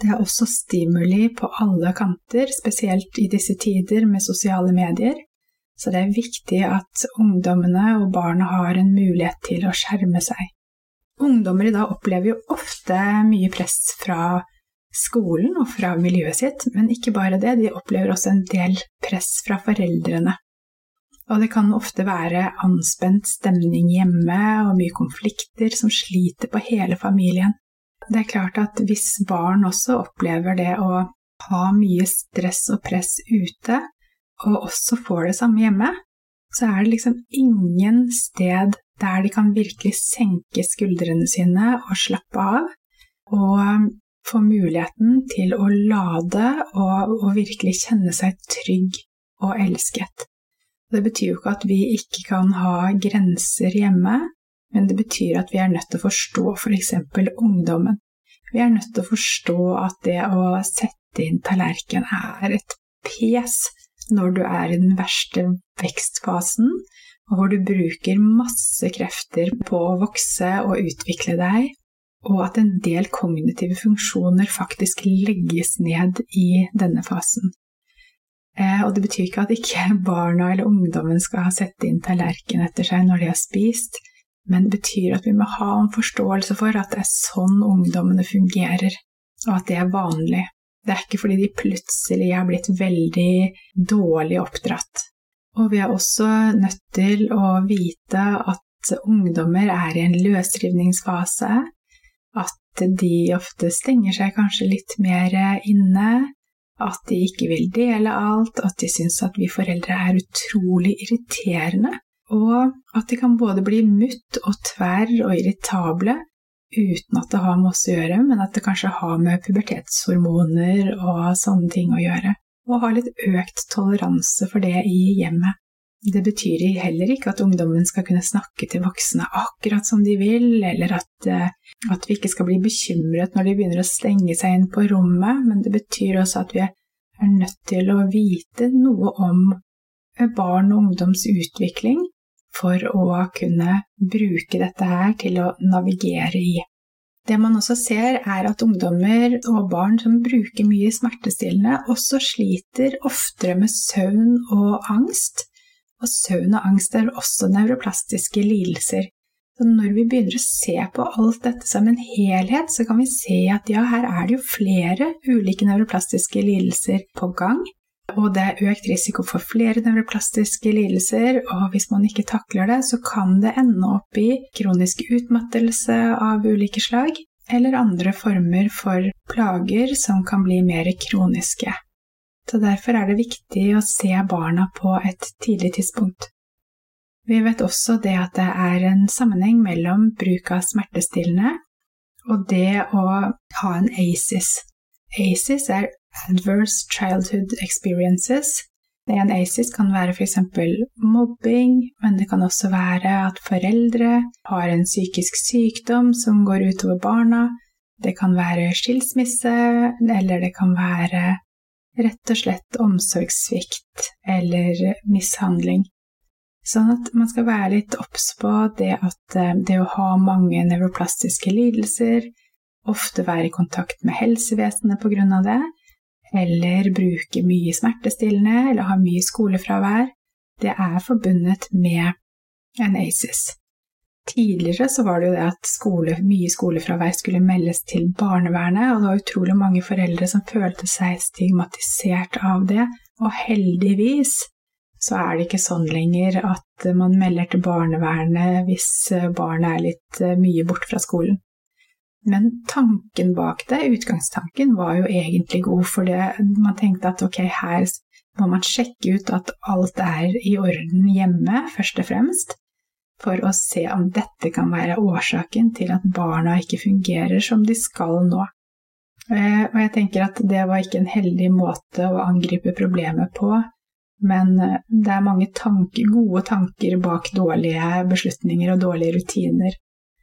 Det 0.00 0.08
er 0.10 0.20
også 0.20 0.48
stimuli 0.48 1.28
på 1.36 1.48
alle 1.62 1.92
kanter, 1.96 2.50
spesielt 2.52 3.20
i 3.20 3.28
disse 3.32 3.54
tider 3.60 4.08
med 4.08 4.24
sosiale 4.24 4.72
medier. 4.74 5.20
Så 5.82 5.90
det 5.90 5.98
er 5.98 6.14
viktig 6.14 6.60
at 6.62 7.04
ungdommene 7.18 7.96
og 7.98 8.12
barna 8.14 8.52
har 8.52 8.78
en 8.78 8.92
mulighet 8.94 9.40
til 9.48 9.64
å 9.66 9.74
skjerme 9.74 10.22
seg. 10.22 10.52
Ungdommer 11.22 11.68
i 11.68 11.74
dag 11.74 11.90
opplever 11.90 12.32
jo 12.32 12.36
ofte 12.54 12.98
mye 13.26 13.50
press 13.50 13.96
fra 13.98 14.42
skolen 14.94 15.56
og 15.58 15.66
fra 15.72 15.96
miljøet 15.98 16.38
sitt, 16.38 16.66
men 16.76 16.90
ikke 16.92 17.14
bare 17.16 17.40
det, 17.42 17.56
de 17.58 17.72
opplever 17.74 18.12
også 18.14 18.30
en 18.30 18.44
del 18.46 18.78
press 19.02 19.40
fra 19.46 19.58
foreldrene. 19.64 20.36
Og 21.32 21.40
det 21.42 21.48
kan 21.52 21.72
ofte 21.74 22.04
være 22.06 22.50
anspent 22.62 23.26
stemning 23.30 23.88
hjemme 23.90 24.42
og 24.68 24.76
mye 24.78 24.94
konflikter 24.94 25.74
som 25.74 25.90
sliter 25.90 26.50
på 26.52 26.62
hele 26.68 26.98
familien. 27.00 27.56
Det 28.08 28.22
er 28.22 28.30
klart 28.30 28.58
at 28.60 28.82
hvis 28.86 29.22
barn 29.28 29.64
også 29.66 30.00
opplever 30.02 30.58
det 30.58 30.74
å 30.82 31.06
ha 31.48 31.64
mye 31.74 32.06
stress 32.06 32.68
og 32.74 32.82
press 32.84 33.16
ute, 33.30 33.80
og 34.48 34.66
også 34.68 34.98
får 35.06 35.30
det 35.30 35.36
samme 35.38 35.62
hjemme, 35.62 35.90
så 36.52 36.68
er 36.68 36.82
det 36.82 36.94
liksom 36.94 37.16
ingen 37.30 38.04
sted 38.12 38.76
der 39.00 39.22
de 39.24 39.30
kan 39.32 39.54
virkelig 39.56 39.94
senke 39.98 40.64
skuldrene 40.66 41.26
sine 41.30 41.78
og 41.80 41.96
slappe 41.98 42.44
av, 42.58 42.68
og 43.32 43.88
få 44.28 44.42
muligheten 44.44 45.22
til 45.32 45.54
å 45.56 45.66
lade 45.70 46.50
og, 46.74 47.16
og 47.22 47.32
virkelig 47.38 47.74
kjenne 47.80 48.12
seg 48.14 48.36
trygg 48.50 49.00
og 49.42 49.56
elsket. 49.58 50.28
Det 50.92 51.00
betyr 51.02 51.32
jo 51.32 51.38
ikke 51.40 51.56
at 51.56 51.66
vi 51.66 51.80
ikke 51.96 52.22
kan 52.28 52.52
ha 52.54 52.92
grenser 53.00 53.72
hjemme, 53.74 54.18
men 54.72 54.88
det 54.88 54.96
betyr 54.96 55.40
at 55.40 55.52
vi 55.52 55.60
er 55.62 55.72
nødt 55.72 55.88
til 55.90 56.00
å 56.00 56.06
forstå 56.06 56.44
f.eks. 56.54 56.92
For 57.12 57.32
ungdommen. 57.40 57.98
Vi 58.52 58.60
er 58.60 58.70
nødt 58.72 58.92
til 58.92 59.02
å 59.02 59.08
forstå 59.08 59.58
at 59.80 59.96
det 60.04 60.20
å 60.28 60.52
sette 60.68 61.24
inn 61.24 61.40
tallerken 61.44 62.04
er 62.12 62.58
et 62.58 62.76
pes 63.04 63.56
når 64.14 64.34
du 64.36 64.42
er 64.46 64.72
i 64.72 64.80
den 64.80 64.96
verste 64.98 65.46
vekstfasen, 65.82 66.70
hvor 67.32 67.48
du 67.48 67.58
bruker 67.64 68.20
masse 68.20 68.90
krefter 68.92 69.52
på 69.66 69.78
å 69.78 69.98
vokse 70.02 70.50
og 70.66 70.80
utvikle 70.80 71.38
deg, 71.40 71.70
og 72.28 72.44
at 72.44 72.60
en 72.60 72.76
del 72.84 73.08
kognitive 73.10 73.76
funksjoner 73.78 74.50
faktisk 74.50 75.02
legges 75.06 75.76
ned 75.82 76.22
i 76.38 76.68
denne 76.78 77.02
fasen. 77.06 77.50
Eh, 78.58 78.82
og 78.84 78.92
det 78.94 79.06
betyr 79.06 79.26
ikke 79.26 79.46
at 79.46 79.54
ikke 79.54 79.86
barna 80.10 80.52
eller 80.52 80.68
ungdommen 80.68 81.20
skal 81.22 81.50
sette 81.54 81.88
inn 81.88 82.02
tallerken 82.04 82.64
etter 82.66 82.86
seg 82.86 83.06
når 83.08 83.22
de 83.22 83.30
har 83.32 83.40
spist, 83.40 83.98
men 84.50 84.66
det 84.66 84.78
betyr 84.78 85.16
at 85.16 85.26
vi 85.26 85.34
må 85.36 85.46
ha 85.58 85.70
en 85.78 85.92
forståelse 85.94 86.56
for 86.58 86.76
at 86.78 86.92
det 86.92 87.02
er 87.04 87.08
sånn 87.08 87.62
ungdommene 87.64 88.26
fungerer, 88.26 88.98
og 89.48 89.54
at 89.56 89.70
det 89.70 89.78
er 89.78 89.92
vanlig. 89.92 90.44
Det 90.82 90.94
er 90.94 91.04
ikke 91.04 91.20
fordi 91.22 91.38
de 91.38 91.52
plutselig 91.54 92.32
har 92.34 92.46
blitt 92.48 92.68
veldig 92.78 93.34
dårlig 93.92 94.40
oppdratt. 94.42 95.06
Og 95.60 95.70
vi 95.72 95.78
er 95.84 95.92
også 95.92 96.28
nødt 96.58 96.82
til 96.96 97.28
å 97.34 97.60
vite 97.68 98.24
at 98.50 98.92
ungdommer 99.04 99.70
er 99.70 99.96
i 99.96 100.06
en 100.08 100.16
løsrivningsfase, 100.24 101.50
at 102.42 102.84
de 103.02 103.16
ofte 103.36 103.70
stenger 103.70 104.16
seg 104.16 104.32
kanskje 104.38 104.70
litt 104.70 104.96
mer 105.02 105.34
inne, 105.68 106.32
at 106.82 107.02
de 107.08 107.20
ikke 107.28 107.50
vil 107.52 107.68
dele 107.74 108.10
alt, 108.10 108.58
at 108.64 108.74
de 108.80 108.88
syns 108.90 109.20
at 109.22 109.36
vi 109.38 109.50
foreldre 109.52 109.94
er 110.08 110.18
utrolig 110.18 110.96
irriterende, 111.04 111.92
og 112.32 112.72
at 112.96 113.10
de 113.10 113.18
kan 113.20 113.36
både 113.38 113.62
bli 113.62 113.82
mutt 113.86 114.40
og 114.42 114.56
tverr 114.66 115.12
og 115.26 115.36
irritable 115.36 116.16
uten 116.72 117.18
at 117.20 117.30
det 117.32 117.40
har 117.44 117.58
med 117.60 117.70
oss 117.72 117.86
å 117.88 117.96
gjøre, 117.96 118.20
men 118.26 118.42
at 118.44 118.54
det 118.56 118.64
kanskje 118.64 118.92
har 119.00 119.18
med 119.22 119.42
pubertetshormoner 119.44 120.94
og 120.96 121.24
sånne 121.38 121.70
ting 121.72 121.92
å 121.94 122.00
gjøre. 122.02 122.34
Og 122.70 122.82
ha 122.84 122.92
litt 122.94 123.10
økt 123.28 123.66
toleranse 123.72 124.48
for 124.50 124.62
det 124.62 124.84
i 124.86 125.00
hjemmet. 125.18 125.58
Det 126.02 126.22
betyr 126.26 126.64
heller 126.82 127.12
ikke 127.14 127.30
at 127.30 127.40
ungdommen 127.44 127.84
skal 127.86 128.02
kunne 128.06 128.24
snakke 128.26 128.66
til 128.70 128.82
voksne 128.82 129.28
akkurat 129.38 129.86
som 129.86 130.00
de 130.02 130.16
vil, 130.18 130.56
eller 130.66 130.96
at, 130.96 131.26
eh, 131.30 131.52
at, 131.94 132.08
vi 132.08 132.16
ikke 132.16 132.30
skal 132.32 132.48
bli 132.48 132.58
bekymret 132.62 133.36
når 133.36 133.46
de 133.46 133.54
begynner 133.58 133.82
å 133.82 133.86
stenge 133.86 134.34
seg 134.38 134.56
inn 134.56 134.66
på 134.72 134.88
rommet, 134.90 135.44
men 135.46 135.62
det 135.62 135.70
betyr 135.76 136.18
også 136.24 136.42
at 136.42 136.56
vi 136.56 136.64
er 136.64 137.30
nødt 137.30 137.60
til 137.70 137.92
å 137.94 138.00
vite 138.10 138.72
noe 138.74 139.14
om 139.22 139.52
barn 140.34 140.72
og 140.74 140.88
ungdoms 140.88 141.22
utvikling 141.30 142.02
for 142.56 142.82
å 142.92 143.22
kunne 143.36 143.82
bruke 143.96 144.60
dette 144.60 144.88
her 144.88 145.16
til 145.20 145.40
å 145.42 145.52
navigere 145.62 146.40
i. 146.40 146.58
Det 147.28 147.38
man 147.38 147.54
også 147.54 147.76
ser, 147.78 148.18
er 148.26 148.48
at 148.50 148.64
ungdommer 148.64 149.38
og 149.46 149.70
barn 149.70 149.94
som 150.02 150.18
bruker 150.24 150.66
mye 150.66 150.90
smertestillende, 150.90 151.84
også 151.92 152.18
sliter 152.18 152.98
oftere 153.06 153.54
med 153.60 153.70
søvn 153.70 154.40
og 154.50 154.90
angst 154.90 155.46
og 156.02 156.10
søvn 156.10 156.56
og 156.58 156.66
angst 156.66 156.96
er 156.98 157.10
også 157.14 157.48
nevroplastiske 157.52 158.42
lidelser. 158.42 159.08
Så 159.56 159.66
når 159.68 159.92
vi 159.94 160.06
begynner 160.08 160.38
å 160.38 160.42
se 160.42 160.74
på 160.96 161.06
alt 161.20 161.44
dette 161.44 161.68
som 161.68 161.86
en 161.88 161.98
helhet, 162.00 162.72
så 162.72 162.86
kan 162.88 162.98
vi 162.98 163.06
se 163.10 163.38
at 163.52 163.68
ja, 163.70 163.84
her 163.92 164.08
er 164.08 164.26
det 164.26 164.38
jo 164.38 164.42
flere 164.54 165.12
ulike 165.28 165.68
nevroplastiske 165.68 166.42
lidelser 166.42 167.04
på 167.18 167.30
gang. 167.38 167.60
Og 168.18 168.32
det 168.34 168.42
er 168.42 168.72
økt 168.72 168.88
risiko 168.90 169.24
for 169.26 169.42
flere 169.42 169.82
nevroplastiske 169.84 170.72
lidelser, 170.74 171.40
og 171.54 171.72
hvis 171.72 171.88
man 171.92 172.04
ikke 172.08 172.26
takler 172.28 172.68
det, 172.70 172.80
så 172.88 172.98
kan 173.04 173.38
det 173.42 173.54
ende 173.60 173.94
opp 173.98 174.18
i 174.20 174.42
kronisk 174.56 175.04
utmattelse 175.08 175.98
av 176.16 176.44
ulike 176.46 176.82
slag, 176.82 177.16
eller 177.52 177.78
andre 177.78 178.12
former 178.16 178.68
for 178.72 179.08
plager 179.32 179.94
som 179.98 180.22
kan 180.28 180.44
bli 180.44 180.60
mer 180.66 180.90
kroniske. 181.06 181.72
Så 182.50 182.58
derfor 182.62 182.98
er 182.98 183.08
det 183.08 183.20
viktig 183.22 183.66
å 183.78 183.84
se 183.86 184.12
barna 184.28 184.68
på 184.76 184.96
et 185.00 185.32
tidlig 185.42 185.74
tidspunkt. 185.78 186.28
Vi 187.28 187.38
vet 187.44 187.62
også 187.62 188.00
det 188.02 188.16
at 188.18 188.34
det 188.34 188.48
er 188.50 188.88
en 188.90 189.04
sammenheng 189.08 189.60
mellom 189.62 190.08
bruk 190.18 190.50
av 190.56 190.64
smertestillende 190.66 191.54
og 192.30 192.46
det 192.50 192.82
å 192.94 193.04
ha 193.60 193.72
en 193.76 193.88
ACES. 193.90 194.50
ACES 195.18 195.68
er 195.74 195.88
Adverse 196.28 196.86
Childhood 196.90 197.54
Experiences. 197.62 198.62
En 199.10 199.32
ACES 199.34 199.72
kan 199.74 199.90
være 199.92 200.14
f.eks. 200.14 200.36
mobbing, 201.02 201.80
men 202.02 202.18
det 202.18 202.28
kan 202.30 202.42
også 202.42 202.70
være 202.70 203.14
at 203.26 203.40
foreldre 203.42 204.12
har 204.46 204.68
en 204.68 204.84
psykisk 204.86 205.38
sykdom 205.42 206.12
som 206.14 206.44
går 206.46 206.68
utover 206.70 207.00
barna. 207.02 207.48
Det 208.02 208.14
kan 208.18 208.36
være 208.36 208.74
skilsmisse, 208.74 209.54
eller 210.18 210.40
det 210.40 210.52
kan 210.58 210.76
være 210.78 211.24
rett 211.98 212.30
og 212.30 212.38
slett 212.38 212.78
omsorgssvikt 212.80 214.06
eller 214.26 214.94
mishandling. 215.04 215.84
Sånn 216.62 216.92
at 216.94 217.10
man 217.18 217.28
skal 217.30 217.46
være 217.48 217.72
litt 217.74 217.96
obs 217.98 218.28
på 218.38 218.52
det 218.78 218.94
at 218.94 219.36
eh, 219.36 219.54
det 219.66 219.80
å 219.82 219.88
ha 219.96 220.12
mange 220.22 220.62
nevroplastiske 220.68 221.50
lidelser, 221.50 222.28
ofte 222.86 223.24
være 223.26 223.48
i 223.48 223.54
kontakt 223.54 223.98
med 224.06 224.14
helsevesenet 224.20 225.00
på 225.02 225.10
grunn 225.10 225.34
av 225.34 225.46
det, 225.46 225.58
eller 226.34 226.90
bruker 226.94 227.46
mye 227.46 227.74
smertestillende 227.76 228.70
eller 228.70 228.88
har 228.88 229.00
mye 229.00 229.22
skolefravær, 229.24 230.06
det 230.62 230.74
er 230.76 231.02
forbundet 231.02 231.68
med 231.72 232.12
en 232.80 232.96
ACES. 232.96 233.50
Tidligere 234.28 234.88
så 234.88 235.02
var 235.02 235.20
det 235.20 235.32
jo 235.32 235.34
det 235.34 235.46
at 235.50 235.66
skole, 235.66 236.16
mye 236.22 236.50
skolefravær 236.50 237.14
skulle 237.18 237.42
meldes 237.42 237.82
til 237.90 238.06
barnevernet, 238.18 238.92
og 238.92 239.00
det 239.00 239.08
var 239.08 239.22
utrolig 239.22 239.56
mange 239.58 239.82
foreldre 239.82 240.28
som 240.30 240.44
følte 240.46 240.86
seg 240.86 241.18
stigmatisert 241.24 242.38
av 242.46 242.68
det. 242.70 242.86
Og 243.22 243.34
heldigvis 243.42 244.36
så 245.02 245.18
er 245.18 245.34
det 245.34 245.48
ikke 245.48 245.58
sånn 245.58 245.88
lenger 245.90 246.38
at 246.46 246.86
man 246.94 247.16
melder 247.18 247.50
til 247.50 247.64
barnevernet 247.64 248.68
hvis 248.68 248.88
barnet 249.34 249.72
er 249.72 249.86
litt 249.88 250.20
eh, 250.22 250.38
mye 250.38 250.62
borte 250.68 250.92
fra 250.92 251.02
skolen. 251.02 251.40
Men 252.28 252.62
tanken 252.70 253.32
bak 253.34 253.64
det, 253.68 253.80
utgangstanken, 253.96 254.76
var 254.78 255.00
jo 255.00 255.10
egentlig 255.10 255.64
god, 255.66 255.84
for 255.90 256.06
det, 256.06 256.32
man 256.54 256.76
tenkte 256.78 257.10
at 257.10 257.22
ok, 257.26 257.40
her 257.62 257.86
må 258.40 258.48
man 258.48 258.62
sjekke 258.64 259.16
ut 259.18 259.32
at 259.34 259.50
alt 259.68 259.98
er 260.00 260.36
i 260.40 260.54
orden 260.60 261.08
hjemme, 261.10 261.66
først 261.74 261.98
og 262.00 262.08
fremst 262.12 262.56
for 263.22 263.42
å 263.46 263.52
se 263.56 263.84
om 263.92 264.08
dette 264.14 264.50
kan 264.54 264.70
være 264.72 264.98
årsaken 265.00 265.70
til 265.76 265.92
at 265.94 266.06
barna 266.16 266.58
ikke 266.60 266.80
fungerer 266.82 267.42
som 267.44 267.62
de 267.66 267.76
skal 267.78 268.18
nå. 268.28 268.46
Eh, 269.30 269.64
og 269.68 269.78
jeg 269.78 269.92
tenker 269.94 270.26
at 270.26 270.40
det 270.50 270.64
var 270.68 270.82
ikke 270.82 270.98
en 271.02 271.12
heldig 271.12 271.52
måte 271.54 272.08
å 272.08 272.24
angripe 272.24 272.74
problemet 272.78 273.30
på, 273.36 273.52
men 274.26 274.52
eh, 274.58 274.80
det 274.88 275.14
er 275.14 275.24
mange 275.28 275.48
tanker, 275.54 276.10
gode 276.10 276.44
tanker 276.50 276.98
bak 277.02 277.30
dårlige 277.36 278.02
beslutninger 278.10 278.74
og 278.74 278.82
dårlige 278.82 279.20
rutiner. 279.20 279.78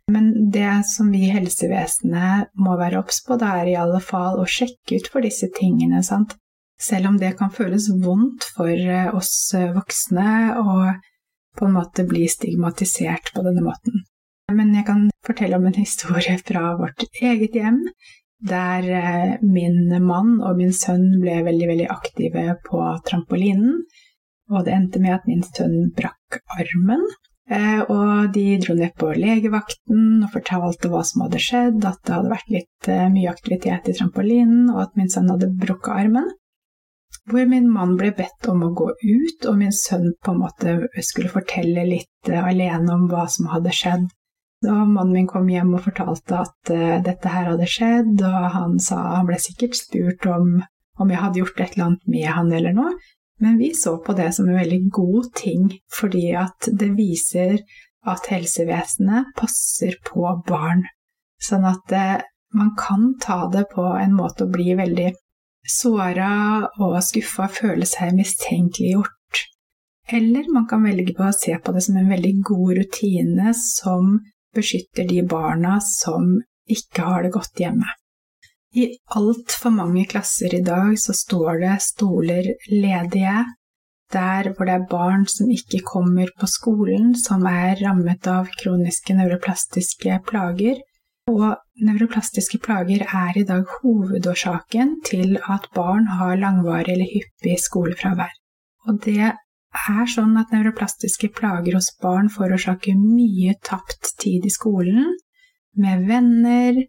Men 0.10 0.32
det 0.52 0.82
som 0.90 1.12
vi 1.14 1.26
i 1.28 1.34
helsevesenet 1.34 2.54
må 2.58 2.76
være 2.80 3.02
obs 3.04 3.22
på, 3.26 3.38
det 3.38 3.50
er 3.62 3.72
i 3.72 3.80
alle 3.80 4.02
fall 4.02 4.40
å 4.42 4.48
sjekke 4.50 4.98
ut 4.98 5.10
for 5.14 5.26
disse 5.26 5.52
tingene. 5.56 6.02
Sant? 6.06 6.36
Selv 6.80 7.12
om 7.12 7.20
det 7.20 7.36
kan 7.38 7.52
føles 7.52 7.90
vondt 8.02 8.48
for 8.56 8.72
eh, 8.72 9.10
oss 9.14 9.52
voksne 9.76 10.32
og 10.62 10.86
på 11.60 11.68
en 11.68 11.76
måte 11.76 12.06
bli 12.08 12.24
stigmatisert 12.32 13.34
på 13.36 13.44
denne 13.44 13.66
måten. 13.66 14.06
Men 14.56 14.72
jeg 14.74 14.88
kan 14.88 15.10
fortelle 15.26 15.60
om 15.60 15.68
en 15.70 15.78
historie 15.78 16.38
fra 16.42 16.74
vårt 16.80 17.04
eget 17.22 17.58
hjem, 17.60 17.84
der 18.50 18.88
eh, 18.96 19.34
min 19.44 19.92
mann 20.06 20.40
og 20.40 20.58
min 20.58 20.74
sønn 20.74 21.20
ble 21.22 21.42
veldig, 21.46 21.68
veldig 21.74 21.90
aktive 21.92 22.46
på 22.66 22.84
trampolinen. 23.06 23.82
Og 24.50 24.64
det 24.66 24.74
endte 24.74 25.02
med 25.04 25.20
at 25.20 25.28
min 25.30 25.44
sønn 25.46 25.92
brakk 25.96 26.40
armen. 26.58 27.04
Eh, 27.50 27.82
og 27.90 28.30
de 28.36 28.44
dro 28.62 28.76
ned 28.78 28.94
på 29.00 29.08
legevakten 29.18 30.22
og 30.22 30.34
fortalte 30.36 30.92
hva 30.92 31.02
som 31.08 31.24
hadde 31.26 31.42
skjedd, 31.42 31.80
at 31.82 31.98
det 32.06 32.14
hadde 32.14 32.34
vært 32.36 32.52
litt 32.54 32.90
eh, 32.94 33.08
mye 33.10 33.32
aktivitet 33.32 33.90
i 33.90 33.96
trampolinen, 33.98 34.68
og 34.70 34.84
at 34.84 35.00
min 35.00 35.10
sønn 35.10 35.32
hadde 35.34 35.50
brukket 35.58 35.96
armen 35.96 36.30
hvor 37.30 37.46
min 37.50 37.68
mann 37.70 37.96
ble 37.98 38.10
bedt 38.18 38.48
om 38.50 38.62
å 38.66 38.72
gå 38.78 38.88
ut, 38.90 39.46
og 39.50 39.58
min 39.58 39.74
sønn 39.74 40.12
på 40.26 40.34
en 40.34 40.40
måte 40.42 40.72
skulle 41.06 41.30
fortelle 41.30 41.84
litt 41.86 42.30
uh, 42.30 42.48
alene 42.50 42.90
om 42.96 43.04
hva 43.10 43.28
som 43.30 43.50
hadde 43.52 43.74
skjedd. 43.76 44.08
Da 44.66 44.78
mannen 44.82 45.14
min 45.14 45.28
kom 45.30 45.50
hjem 45.50 45.76
og 45.78 45.84
fortalte 45.86 46.40
at 46.42 46.72
dette 47.06 47.34
her 47.34 47.52
hadde 47.52 47.70
skjedd, 47.70 48.24
og 48.26 48.48
han 48.56 48.80
sa 48.82 48.98
han 49.20 49.30
ble 49.30 49.38
sikkert 49.42 49.78
spurt 49.78 50.26
om, 50.30 50.58
om 50.98 51.14
jeg 51.14 51.22
hadde 51.22 51.42
gjort 51.44 51.62
et 51.62 51.78
eller 51.78 51.86
annet 51.86 52.10
med 52.16 52.28
han 52.34 52.52
eller 52.58 52.78
noe, 52.78 52.96
men 53.40 53.58
vi 53.58 53.74
så 53.76 53.98
på 54.04 54.14
det 54.18 54.32
som 54.36 54.50
en 54.50 54.60
veldig 54.60 54.82
god 54.92 55.30
ting, 55.36 55.70
fordi 56.00 56.32
at 56.36 56.70
det 56.80 56.92
viser 56.98 57.60
at 58.08 58.28
helsevesenet 58.32 59.34
passer 59.38 59.96
på 60.08 60.26
barn. 60.48 60.84
Sånn 61.40 61.66
at 61.68 61.96
uh, 61.96 62.20
man 62.56 62.74
kan 62.80 63.14
ta 63.22 63.46
det 63.52 63.68
på 63.74 63.86
en 64.00 64.16
måte 64.18 64.46
å 64.46 64.52
bli 64.52 64.74
veldig 64.80 65.12
såra 65.70 66.32
og 66.82 66.98
skuffa 67.06 67.48
føle 67.52 67.88
seg 67.88 68.16
mistenkeliggjort. 68.18 69.16
Eller 70.10 70.50
man 70.54 70.66
kan 70.70 70.84
velge 70.84 71.14
på 71.14 71.28
å 71.28 71.36
se 71.36 71.54
på 71.62 71.74
det 71.76 71.84
som 71.86 72.00
en 72.00 72.10
veldig 72.10 72.34
god 72.50 72.74
rutine 72.80 73.54
som 73.54 74.18
beskytter 74.56 75.06
de 75.10 75.22
barna 75.30 75.78
som 75.86 76.40
ikke 76.70 77.06
har 77.06 77.26
det 77.26 77.34
godt 77.36 77.62
hjemme. 77.62 77.99
I 78.76 78.86
altfor 79.18 79.74
mange 79.74 80.06
klasser 80.06 80.54
i 80.54 80.62
dag 80.62 80.94
så 81.02 81.14
står 81.18 81.62
det 81.64 81.78
stoler 81.82 82.52
ledige, 82.70 83.40
der 84.14 84.50
hvor 84.54 84.66
det 84.70 84.76
er 84.76 84.90
barn 84.90 85.26
som 85.30 85.50
ikke 85.54 85.82
kommer 85.86 86.30
på 86.40 86.50
skolen, 86.50 87.16
som 87.18 87.46
er 87.50 87.82
rammet 87.82 88.28
av 88.30 88.50
kroniske 88.62 89.16
nevroplastiske 89.18 90.20
plager, 90.30 90.78
og 91.30 91.58
nevroplastiske 91.86 92.60
plager 92.62 93.06
er 93.06 93.38
i 93.38 93.46
dag 93.46 93.66
hovedårsaken 93.80 94.96
til 95.06 95.38
at 95.38 95.68
barn 95.76 96.08
har 96.20 96.38
langvarig 96.42 96.96
eller 96.96 97.10
hyppig 97.10 97.58
skolefravær. 97.62 98.34
Og 98.90 99.02
det 99.06 99.30
er 99.30 100.06
sånn 100.14 100.38
at 100.42 100.54
nevroplastiske 100.54 101.30
plager 101.38 101.78
hos 101.78 101.92
barn 102.02 102.32
forårsaker 102.34 102.98
mye 102.98 103.54
tapt 103.66 104.16
tid 104.22 104.46
i 104.46 104.54
skolen, 104.54 105.14
med 105.78 106.08
venner, 106.10 106.82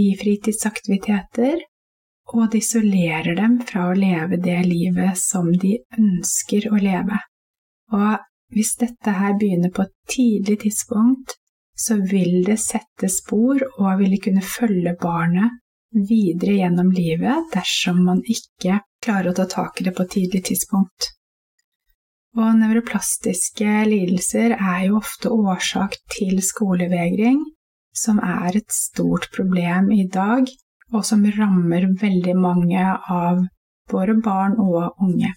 i 0.00 0.10
fritidsaktiviteter, 0.20 1.62
og 2.34 2.50
det 2.52 2.62
isolerer 2.64 3.36
dem 3.38 3.58
fra 3.68 3.88
å 3.90 3.96
leve 3.96 4.38
det 4.42 4.60
livet 4.66 5.18
som 5.20 5.50
de 5.52 5.76
ønsker 5.98 6.70
å 6.72 6.80
leve. 6.80 7.18
Og 7.92 8.54
hvis 8.54 8.74
dette 8.80 9.16
her 9.18 9.36
begynner 9.38 9.72
på 9.74 9.84
et 9.84 9.94
tidlig 10.10 10.60
tidspunkt, 10.64 11.36
så 11.76 11.98
vil 11.98 12.44
det 12.46 12.60
sette 12.62 13.10
spor 13.10 13.60
og 13.80 14.00
vil 14.00 14.16
kunne 14.22 14.44
følge 14.46 14.94
barnet 15.00 15.60
videre 15.94 16.58
gjennom 16.60 16.90
livet 16.94 17.50
dersom 17.54 18.00
man 18.06 18.22
ikke 18.26 18.80
klarer 19.04 19.30
å 19.30 19.36
ta 19.38 19.46
tak 19.50 19.80
i 19.80 19.86
det 19.86 19.94
på 19.94 20.06
et 20.06 20.14
tidlig 20.16 20.44
tidspunkt. 20.50 21.10
Og 22.34 22.56
nevroplastiske 22.58 23.84
lidelser 23.86 24.56
er 24.56 24.86
jo 24.88 24.98
ofte 24.98 25.30
årsak 25.30 26.00
til 26.16 26.40
skolevegring, 26.42 27.38
som 27.94 28.18
er 28.18 28.58
et 28.58 28.74
stort 28.74 29.30
problem 29.34 29.90
i 29.94 30.04
dag, 30.10 30.48
og 30.92 31.04
som 31.06 31.24
rammer 31.38 31.86
veldig 32.00 32.34
mange 32.36 32.84
av 33.10 33.44
våre 33.90 34.16
barn 34.22 34.58
og 34.60 35.00
unge. 35.02 35.32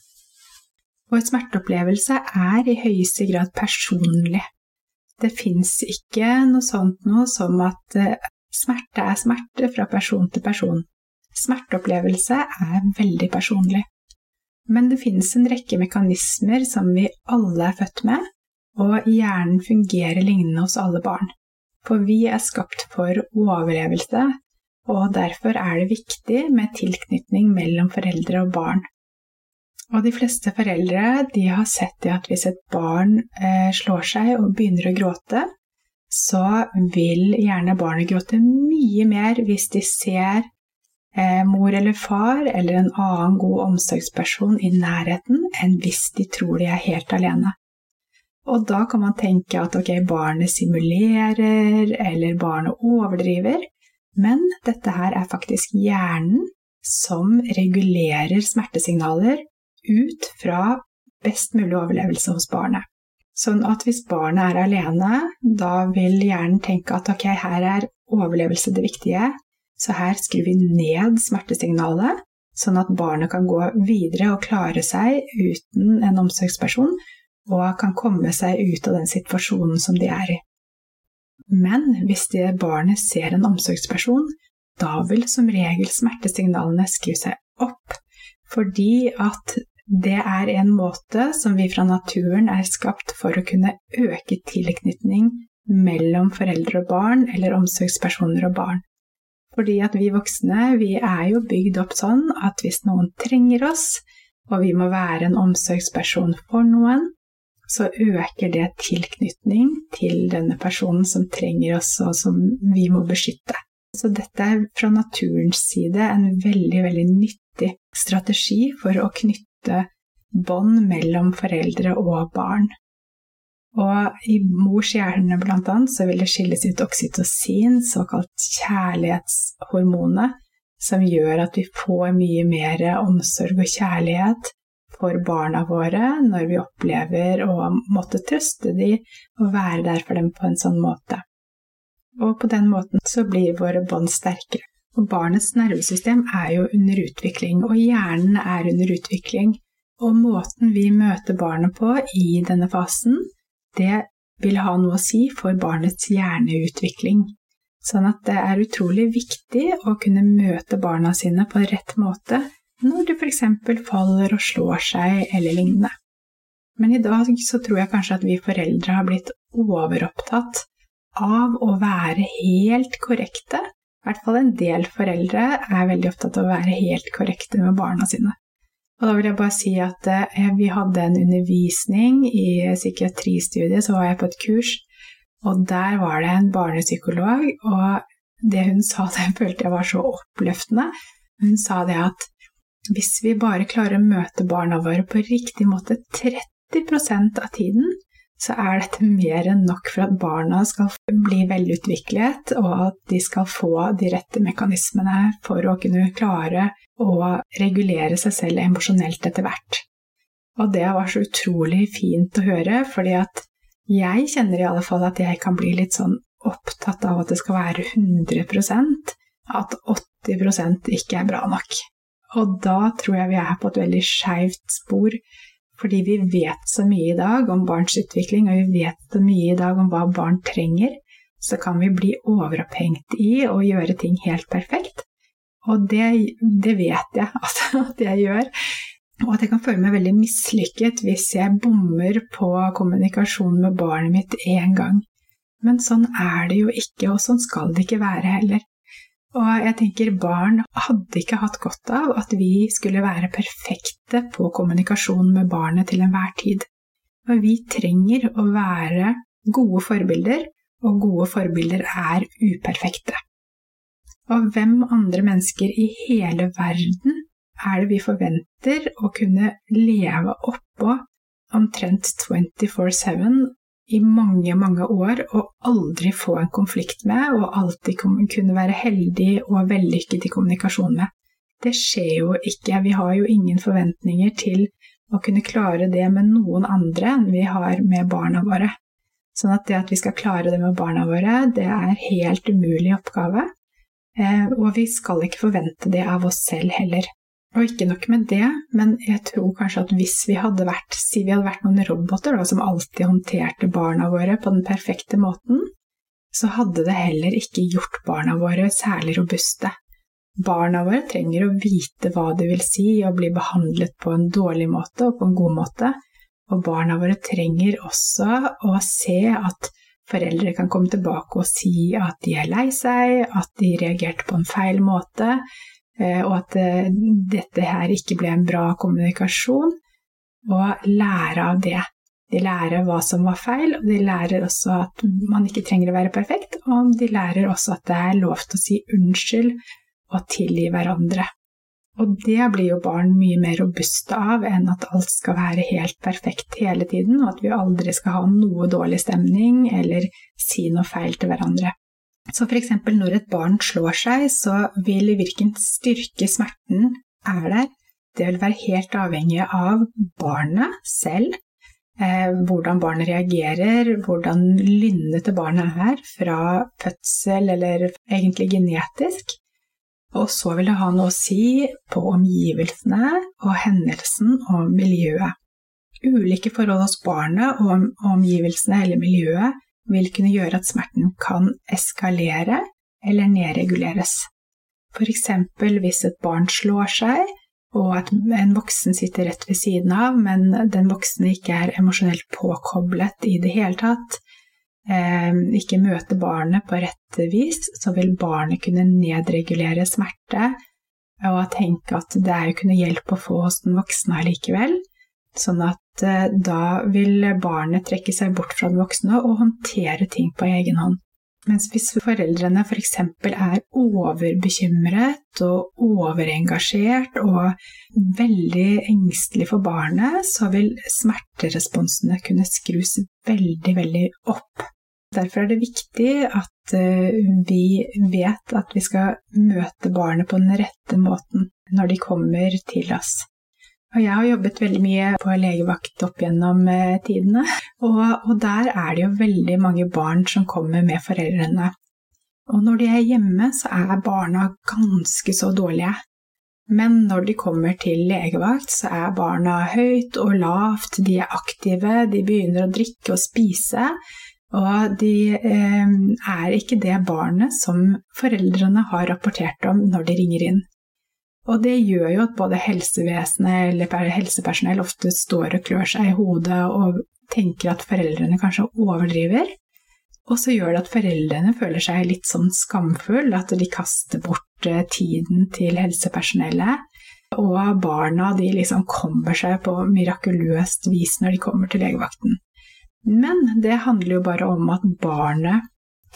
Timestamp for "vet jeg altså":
236.80-237.84